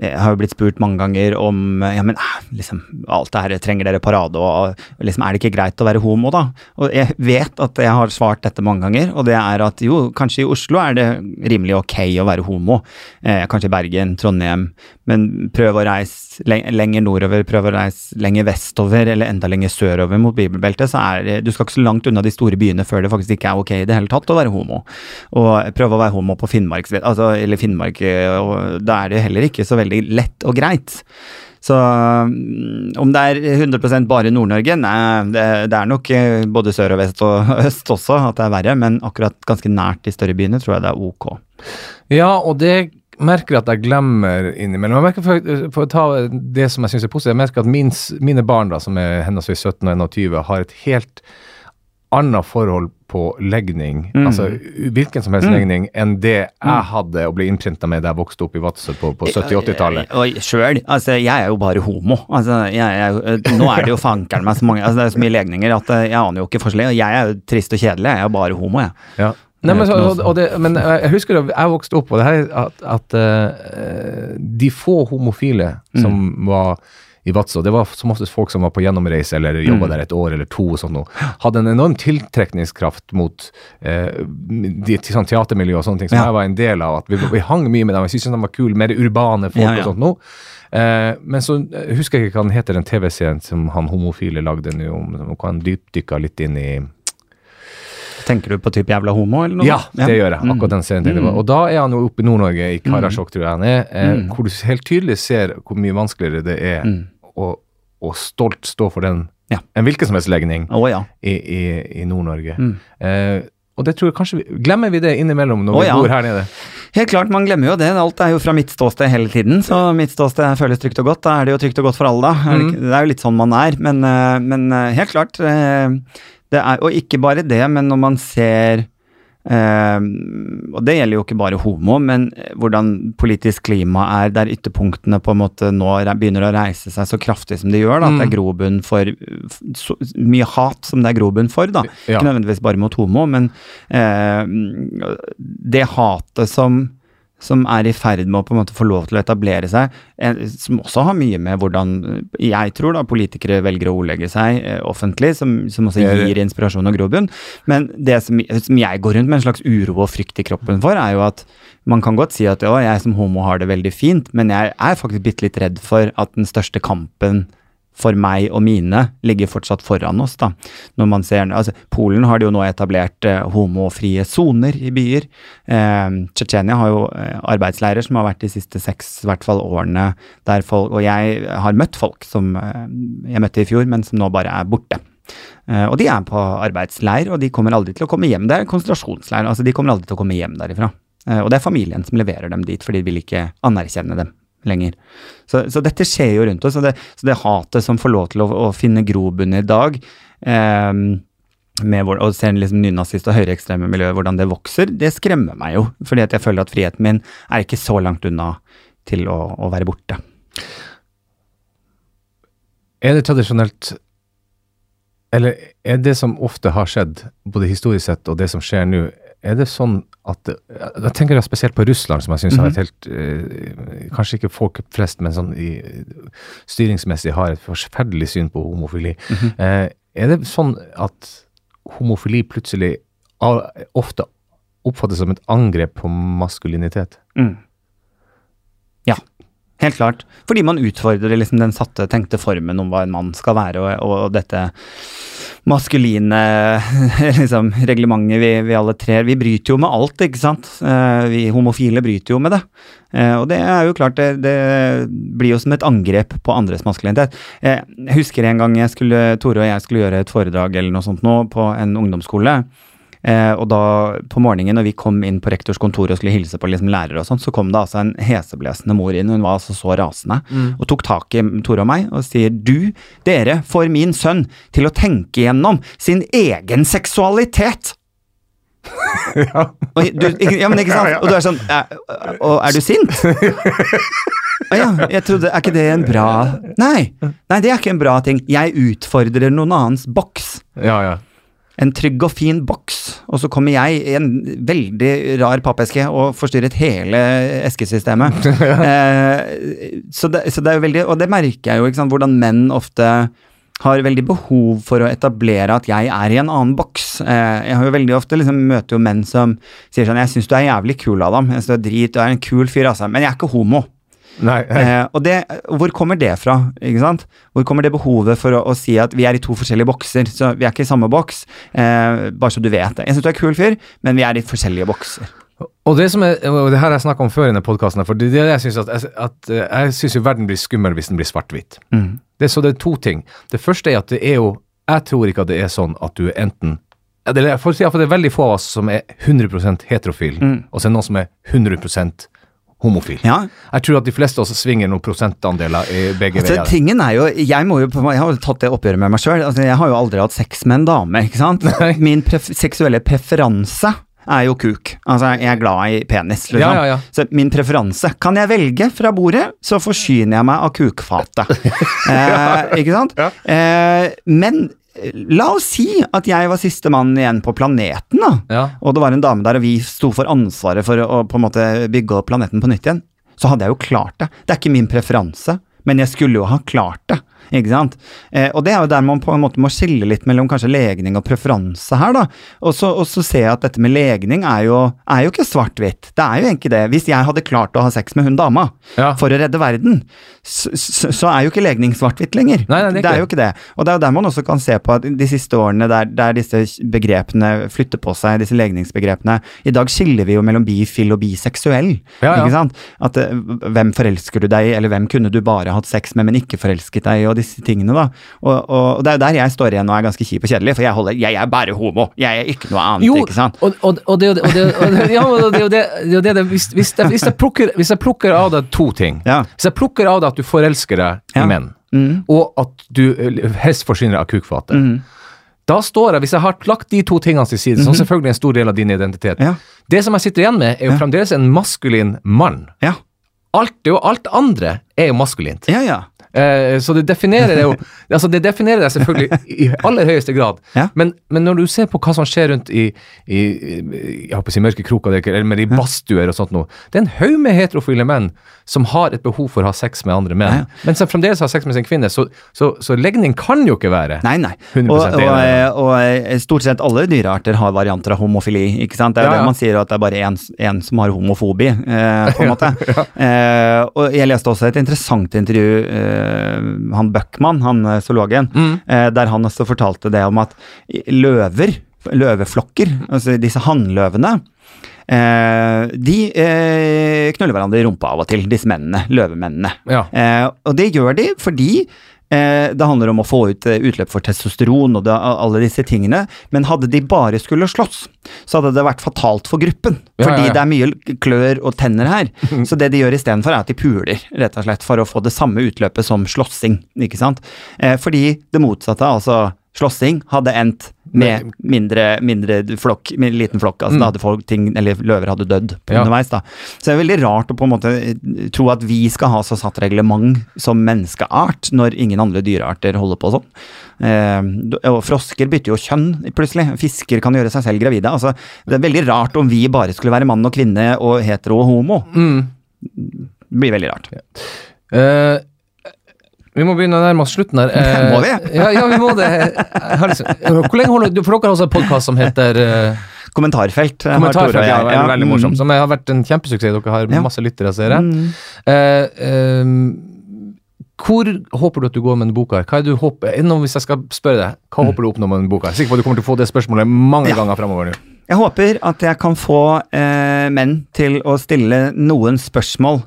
[0.00, 2.80] jeg har jo blitt spurt mange ganger om ja, men eh, liksom,
[3.12, 6.32] alt det her, trenger dere parade, og liksom, er det ikke greit å være homo,
[6.32, 6.46] da?
[6.80, 10.06] Og jeg vet at jeg har svart dette mange ganger, og det er at jo,
[10.16, 11.06] kanskje i Oslo er det
[11.52, 12.80] rimelig ok å være homo.
[13.20, 14.70] Eh, kanskje i Bergen, Trondheim,
[15.10, 20.20] men prøv å reise lenger nordover, prøv å reise lenger vestover, eller enda lenger sørover
[20.22, 23.04] mot bibelbeltet, så er det, du skal ikke så langt unna de store byene før
[23.04, 24.82] det faktisk ikke er ok i det hele tatt å være homo.
[25.36, 29.24] Og prøv å være homo på Finnmark, altså, eller Finnmark, eh, og da er det
[29.26, 31.00] heller ikke så veldig lett og greit.
[31.62, 34.74] Så mm, om det er 100 bare Nord-Norge?
[34.82, 34.94] Nei,
[35.30, 38.56] det, det er nok eh, både sør og vest og øst også at det er
[38.56, 41.28] verre, men akkurat ganske nært de større byene tror jeg det er ok.
[42.10, 42.90] Ja, og det
[43.22, 44.98] merker jeg at jeg glemmer innimellom.
[44.98, 47.70] Jeg merker for, for å ta det som jeg syns er positivt, jeg merker at
[47.70, 51.22] min, mine barn, da, som er henholdsvis 17 og 21, har et helt
[52.12, 54.26] annet forhold på legning, Mm.
[54.26, 54.46] altså
[54.96, 58.46] hvilken som helst legning, enn det jeg hadde og ble innprinta med da jeg vokste
[58.46, 60.08] opp i Vadsø på, på 70-80-tallet.
[60.16, 62.16] Og sjøl, altså jeg er jo bare homo.
[62.32, 65.16] Altså, jeg, er eh, nå er det jo fankeren meg så mange altså, Det er
[65.18, 66.86] så mye legninger at eh, jeg aner jo ikke forskjell.
[66.88, 68.96] Og jeg er jo trist og kjedelig, jeg er bare homo, jeg.
[69.20, 69.32] Ja.
[69.62, 69.94] Nei, men, så,
[70.26, 73.14] og, det, men jeg husker da jeg vokste opp, og det her er at, at
[73.14, 76.46] uh, de få homofile som Mm.
[76.48, 76.80] var
[77.24, 79.84] i Vadsø, det var som oftest folk som var på gjennomreise eller Mm.
[79.88, 81.04] der et år eller to, og sånt noe,
[81.44, 83.50] hadde en enorm tiltrekningskraft mot
[83.80, 86.24] eh, de, sånn teatermiljø og sånne ting, som Ja.
[86.24, 86.96] jeg var en del av.
[86.98, 89.62] at Vi, vi hang mye med dem, jeg syntes de var kule, mer urbane folk
[89.62, 89.78] Ja, ja.
[89.84, 90.16] og sånt noe.
[90.72, 94.42] Eh, men så eh, husker jeg ikke hva den heter, den TV-serien som han homofile
[94.42, 96.80] lagde nå, om hva han dypdykka litt inn i
[98.26, 99.66] Tenker du på type jævla homo, eller noe?
[99.66, 100.50] ja, det gjør jeg.
[100.54, 101.26] Akkurat den serien mm.
[101.32, 104.20] Og da er han jo oppe i Nord-Norge, i Karasjok, tror jeg han er, eh,
[104.30, 106.86] hvor du helt tydelig ser hvor mye vanskeligere det er
[107.38, 107.54] å,
[108.02, 109.58] og stolt stå for den Ja.
[109.76, 111.04] en hvilken som helst legning oh, ja.
[111.20, 111.60] i, i,
[112.02, 112.56] i Nord-Norge.
[113.00, 113.42] Eh,
[113.76, 116.24] og det tror jeg kanskje vi, Glemmer vi det innimellom når oh, vi bor her
[116.26, 116.42] nede?
[116.92, 117.88] Helt klart, man glemmer jo det.
[117.96, 121.22] Alt er jo fra mitt ståsted hele tiden, så mitt ståsted føles trygt og godt.
[121.24, 122.52] Da er det jo trygt og godt for alle, da.
[122.52, 122.66] Mm.
[122.76, 123.78] det, er jo litt sånn man er.
[123.80, 125.40] Men, eh, men eh, helt klart.
[125.40, 125.88] eh,
[126.52, 128.84] Det er, og ikke bare det, men når man ser
[129.50, 135.18] og det gjelder jo ikke bare homo, men eh, hvordan politisk klima er der ytterpunktene
[135.22, 138.04] på en måte nå begynner å reise seg så kraftig som de gjør.
[138.04, 139.10] Da, At det er grobunn for
[139.78, 141.66] så, mye hat som det er grobunn for.
[141.74, 141.82] da.
[142.06, 143.50] Ikke nødvendigvis bare mot homo, men
[143.90, 144.46] eh,
[145.74, 146.84] det hatet som,
[147.42, 149.94] som er i ferd med å på en måte få lov til å etablere seg,
[150.54, 151.94] som også har mye med hvordan
[152.38, 156.86] jeg tror da politikere velger å ordlegge seg eh, offentlig, som, som også gir inspirasjon
[156.88, 157.28] og grobunn.
[157.70, 160.82] Men det som, som jeg går rundt med en slags uro og frykt i kroppen
[160.84, 161.44] for, er jo at
[161.90, 164.70] man kan godt si at å, jeg som homo har det veldig fint, men jeg
[164.76, 167.48] er faktisk bitte litt redd for at den største kampen
[167.96, 170.36] for meg og mine ligger fortsatt foran oss.
[170.40, 170.52] da.
[171.00, 175.28] Når man ser, altså Polen har jo nå etablert eh, homofrie soner i byer.
[175.66, 180.12] Eh, Tsjetsjenia har jo eh, arbeidsleirer som har vært de siste seks hvert fall årene
[180.48, 182.84] der folk Og jeg har møtt folk som eh,
[183.32, 184.98] jeg møtte i fjor, men som nå bare er borte.
[185.70, 188.48] Eh, og de er på arbeidsleir, og de kommer aldri til å komme hjem.
[188.48, 189.46] Det er en konsentrasjonsleir.
[189.46, 190.90] altså De kommer aldri til å komme hjem derifra.
[191.28, 194.32] Eh, og det er familien som leverer dem dit, for de vil ikke anerkjenne dem
[194.68, 194.94] lenger.
[195.50, 198.30] Så, så dette skjer jo rundt oss, og det, så det hatet som får lov
[198.32, 200.92] til å, å finne grobunn i dag eh,
[201.82, 205.76] med hvor, og ser liksom nynazist og høyreekstreme miljøer, hvordan det vokser, det skremmer meg
[205.78, 205.86] jo.
[206.08, 208.54] Fordi at jeg føler at friheten min er ikke så langt unna
[209.08, 210.18] til å, å være borte.
[213.02, 213.96] Er det tradisjonelt
[215.34, 219.06] Eller er det som ofte har skjedd, både historisk sett og det som skjer nå,
[219.42, 222.76] er det sånn at Da tenker jeg spesielt på Russland, som jeg syns har et
[222.78, 225.70] helt eh, Kanskje ikke folk flest, men sånn i,
[226.70, 229.16] styringsmessig har et forferdelig syn på homofili.
[229.58, 231.32] eh, er det sånn at
[231.98, 232.94] homofili plutselig
[233.98, 234.28] ofte
[234.86, 237.18] oppfattes som et angrep på maskulinitet?
[237.38, 237.56] Mm.
[239.82, 240.22] Helt klart.
[240.46, 244.04] Fordi man utfordrer liksom den satte, tenkte formen om hva en mann skal være, og,
[244.06, 244.68] og dette
[245.66, 246.38] maskuline
[247.40, 249.26] liksom, reglementet vi, vi alle trer.
[249.26, 250.70] Vi bryter jo med alt, ikke sant.
[250.82, 252.62] Eh, vi homofile bryter jo med det.
[253.12, 254.56] Eh, og det er jo klart, det, det
[255.10, 257.34] blir jo som et angrep på andres maskulinitet.
[257.60, 260.94] Eh, jeg husker en gang jeg skulle, Tore og jeg skulle gjøre et foredrag eller
[260.94, 262.60] noe sånt nå på en ungdomsskole.
[263.22, 263.80] Eh, og da
[264.30, 267.20] på morgenen når vi kom inn på rektors kontor og skulle hilse på liksom lærere
[267.22, 270.40] og sånn, så kom det altså en heseblesende mor inn, hun var altså så rasende,
[270.74, 272.90] og tok tak i Tore og meg og sier du,
[273.28, 274.44] dere får min sønn
[274.74, 277.94] til å tenke gjennom sin egen seksualitet.
[279.38, 279.68] ja.
[279.94, 280.24] Og, du,
[280.58, 281.14] ja, men ikke sant?
[281.22, 281.76] Og du er sånn «Æ,
[282.42, 283.12] Og er du sint?
[284.72, 286.24] Å ja, jeg trodde Er ikke det en bra
[286.80, 288.40] Nei, nei, det er ikke en bra ting.
[288.50, 290.56] Jeg utfordrer noen annens boks.
[290.82, 291.14] ja, ja.
[291.80, 292.98] En trygg og fin boks,
[293.32, 294.26] og så kommer jeg i en
[294.68, 297.20] veldig rar pappeske og forstyrret hele
[297.64, 298.44] eskesystemet.
[298.90, 302.12] eh, så, det, så det er jo veldig Og det merker jeg jo, ikke sant,
[302.12, 303.08] hvordan menn ofte
[303.82, 307.22] har veldig behov for å etablere at jeg er i en annen boks.
[307.24, 309.56] Eh, jeg har jo veldig ofte liksom møter jo menn som
[309.88, 311.48] sier sånn 'Jeg syns du er jævlig kul, Adam.
[311.50, 313.08] Jeg synes du er drit, du er en kul fyr, altså.
[313.08, 313.86] Men jeg er ikke homo'.
[314.40, 316.72] Nei, Eh, og det, hvor kommer det fra?
[316.80, 317.26] ikke sant?
[317.52, 320.24] Hvor kommer det behovet for å, å si at vi er i to forskjellige bokser?
[320.32, 323.06] Så vi er ikke i samme boks, eh, bare så du vet det.
[323.06, 325.28] Jeg syns du er kul fyr, men vi er i forskjellige bokser.
[325.86, 328.04] Og det som er, og det her har jeg snakka om før i denne podkasten,
[328.08, 330.96] for det er det jeg syns at, at eh, jeg synes jo verden blir skummel
[330.96, 331.78] hvis den blir svart-hvitt.
[331.92, 333.22] Det, er- så det er to ting.
[333.52, 334.56] Det første er at det er jo
[334.90, 336.78] Jeg tror ikke at det er sånn at du enten
[337.24, 339.84] eller jeg får for si, at det er veldig få av oss som er 100%
[339.86, 340.40] heterofil,
[340.72, 342.26] og så er det noen som er 100
[342.82, 343.18] homofil.
[343.26, 343.40] Ja.
[343.72, 346.68] Jeg tror at de fleste også svinger noen prosentandeler i begge Altså, veier.
[346.70, 349.42] tingen er jo, Jeg jo, jeg har jo tatt det oppgjøret med meg sjøl.
[349.46, 351.24] Altså, jeg har jo aldri hatt sex med en dame.
[351.28, 351.62] ikke sant?
[351.80, 351.92] Nei.
[352.02, 354.96] Min pref seksuelle preferanse er jo kuk.
[355.10, 356.44] Altså, Jeg er glad i penis.
[356.52, 356.60] liksom.
[356.62, 356.98] Ja, ja, ja.
[357.14, 361.50] Så min preferanse Kan jeg velge fra bordet, så forsyner jeg meg av kukfatet.
[362.12, 363.16] eh, ikke sant?
[363.46, 364.68] Eh, men
[365.14, 368.32] la oss si at jeg var sistemann igjen på planeten, da.
[368.52, 368.64] Ja.
[368.84, 371.46] Og det var en dame der, og vi sto for ansvaret for å på en
[371.46, 373.02] måte bygge opp planeten på nytt igjen.
[373.40, 374.28] Så hadde jeg jo klart det.
[374.44, 375.56] Det er ikke min preferanse,
[375.88, 377.18] men jeg skulle jo ha klart det.
[377.50, 377.96] Ikke sant?
[378.30, 380.70] Eh, og det er jo der man på en måte må skille litt mellom kanskje
[380.70, 382.26] legning og preferanse her, da.
[382.62, 385.48] Og så, og så ser jeg at dette med legning er jo, er jo ikke
[385.48, 386.12] svart-hvitt.
[386.16, 386.82] Det er jo egentlig det.
[386.92, 389.12] Hvis jeg hadde klart å ha sex med hun dama Ja.
[389.18, 390.02] for å redde verden,
[390.42, 392.64] så, så, er jo ikke legning svart-hvitt lenger.
[392.68, 393.50] Nei, nei, det er ikke er jo ikke det.
[393.76, 396.10] Og det er jo der man også kan se på at de siste årene der,
[396.10, 396.62] der disse
[396.92, 399.38] begrepene flytter på seg, disse legningsbegrepene
[399.68, 401.92] I dag skiller vi jo mellom bifil og biseksuell.
[402.20, 402.34] Ja, ja.
[402.42, 402.82] Ikke sant?
[403.02, 403.32] At eh,
[403.72, 406.60] hvem forelsker du deg i, eller hvem kunne du bare hatt sex med, men ikke
[406.60, 408.04] forelsket deg i, og disse tingene, da.
[408.42, 410.52] Og, og, og det er jo der jeg står igjen og er ganske kjip og
[410.52, 413.34] kjedelig, for jeg holder Jeg er bare homo, jeg er ikke noe annet, Jo, ikke
[413.36, 413.56] sant.
[413.62, 415.84] og, og, og det er jo det,
[416.28, 419.42] ja, hvis, hvis, jeg, hvis, jeg plukker, hvis jeg plukker av deg to ting Ja.
[419.56, 421.44] Hvis jeg plukker av deg at du forelsker deg Ja.
[421.44, 422.22] i menn, Mm.
[422.32, 425.02] og at du eh, helst forsyner deg av kukfatet Mm.
[425.68, 428.34] Da står jeg, hvis jeg har lagt de to tingene til side, som selvfølgelig er
[428.34, 429.44] en stor del av din identitet Mhm.
[429.46, 429.54] Ja.
[429.90, 430.98] Det som jeg sitter igjen med, er jo Ja.
[430.98, 432.68] fremdeles en maskulin mann.
[432.82, 432.94] Ja.
[433.54, 435.68] Alt, jo alt andre er jo maskulint.
[435.68, 436.00] Ja, ja.
[436.32, 437.74] Eh, så det definerer det jo
[438.16, 440.60] altså Det definerer deg selvfølgelig i aller høyeste grad.
[440.76, 440.86] Ja.
[440.98, 442.86] Men, men når du ser på hva som skjer rundt i,
[443.26, 443.42] i,
[444.28, 447.04] jeg håper å si mørke kroker, er eller i badstuer og sånt noe Det er
[447.06, 448.30] en haug med heterofile menn
[448.68, 450.60] som har et behov for å ha sex med andre menn.
[450.62, 450.82] Ja, ja.
[450.86, 452.08] Men som fremdeles har sex med sin kvinne.
[452.12, 454.52] Så, så, så legning kan jo ikke være Nei, nei.
[454.72, 459.16] 100% Og, og, og, eh, stort sett alle dyrearter har varianter av homofili, ikke sant.
[459.16, 462.44] Det er det man sier, at det er bare én som har homofobi, eh, på
[462.46, 462.70] en måte.
[463.26, 466.21] eh, og jeg leste også et interessant intervju, eh,
[466.96, 468.80] han Buckman, han eh, zoologen, Mm.
[468.86, 470.54] eh, der han også fortalte det om at
[471.08, 471.76] løver,
[472.12, 474.40] løveflokker, altså disse hannløvene,
[475.12, 479.72] Eh, de eh, knuller hverandre i rumpa av og til, disse mennene, løvemennene.
[479.90, 480.04] Ja.
[480.14, 481.88] Eh, og det gjør de fordi eh,
[482.32, 486.24] det handler om å få ut eh, utløp for testosteron og det, alle disse tingene.
[486.54, 488.06] Men hadde de bare skulle slåss,
[488.44, 489.98] så hadde det vært fatalt for gruppen.
[490.16, 490.54] Ja, fordi ja, ja.
[490.56, 492.32] det er mye klør og tenner her.
[492.68, 495.24] så det de gjør istedenfor, er at de puler, rett og slett, for å få
[495.24, 496.80] det samme utløpet som slåssing.
[497.08, 497.42] Ikke sant?
[497.78, 499.42] Eh, fordi det motsatte, altså
[499.76, 503.78] slåssing, hadde endt med mindre, mindre flokk, med liten flokk.
[503.82, 504.00] Altså Mm.
[504.00, 506.02] da hadde folk ting, eller løver hadde dødd på Ja.
[506.04, 506.28] underveis.
[506.30, 506.40] da.
[506.78, 509.40] Så det er veldig rart å på en måte eh, tro at vi skal ha
[509.42, 513.44] så satt reglement som menneskeart, når ingen andre dyrearter holder på sånn.
[514.02, 516.78] Eh, og frosker bytter jo kjønn plutselig.
[516.78, 518.08] Fisker kan gjøre seg selv gravide.
[518.10, 518.34] Altså,
[518.66, 521.66] det er veldig rart om vi bare skulle være mann og kvinne og hetero og
[521.66, 522.04] homo.
[522.14, 522.46] Mm.
[522.82, 524.08] Det blir veldig rart.
[524.92, 525.38] Eh,
[526.52, 527.70] vi må begynne å nærme oss slutten her.
[527.72, 528.32] Eh, Må vi?
[528.58, 529.28] Ja, ja, vi må det.
[530.44, 534.04] Hvor lenge holder du For dere har også en podkast som heter eh, Kommentarfelt.
[534.04, 534.60] eh, Kommentarfelt.
[534.60, 535.32] jeg, Ja, veldig, veldig mm.
[535.32, 535.56] morsom.
[535.56, 536.76] Som har vært en kjempesuksess.
[536.76, 537.22] Dere har Ja.
[537.24, 538.04] masse lyttere, ser jeg.
[538.04, 538.28] Mm.
[538.68, 539.86] Eh, ehm,
[541.02, 541.26] hvor
[541.56, 542.60] håper du at du går med den boka?
[542.68, 543.32] Hva er du håper,
[543.64, 545.72] hvis jeg skal spørre deg, hva håper du å oppnå med den boka?
[545.72, 547.90] Jeg er sikker på at du kommer til å få det spørsmålet mange ganger fremover
[547.90, 548.11] nå.
[548.32, 549.60] Jeg håper at jeg kan få
[549.92, 553.02] eh, menn til å stille noen spørsmål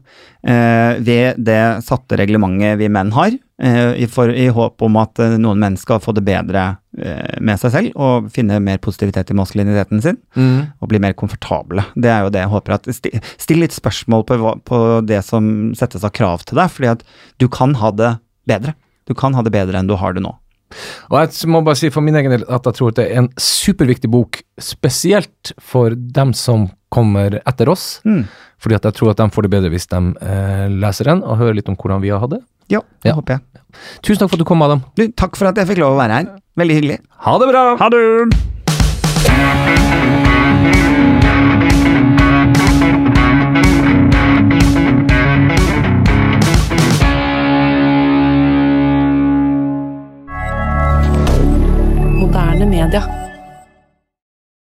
[0.45, 5.23] eh, ved det satte reglementet vi menn har, eh, i, for, i håp om at
[5.23, 6.67] eh, noen menn skal få det bedre
[7.01, 11.87] eh, med seg selv og finne mer positivitet i maskuliniteten sin og bli mer komfortable.
[11.97, 12.77] Det er jo det jeg håper.
[12.77, 16.93] at sti, Still litt spørsmål på, på det som settes av krav til deg, fordi
[16.93, 17.05] at
[17.41, 18.13] du kan ha det
[18.45, 18.77] bedre.
[19.09, 20.37] Du kan ha det bedre enn du har det nå.
[21.11, 23.17] Og jeg må bare si for min egen del at jeg tror at det er
[23.23, 27.99] en superviktig bok, spesielt for dem som kommer etter oss.
[28.07, 28.23] Mm.
[28.61, 31.39] Fordi at jeg tror at de får det bedre hvis de eh, leser den og
[31.41, 32.43] hører litt om hvordan vi har hatt det.
[32.71, 33.15] Ja, det Ja.
[33.19, 33.41] håper jeg.
[34.01, 34.81] Tusen takk for at du kom, Adam.
[34.95, 36.31] Du, takk for at jeg fikk lov å være her.
[36.57, 36.99] Veldig hyggelig.
[37.27, 37.65] Ha det bra!
[37.83, 38.03] Ha det!
[52.65, 53.24] Media.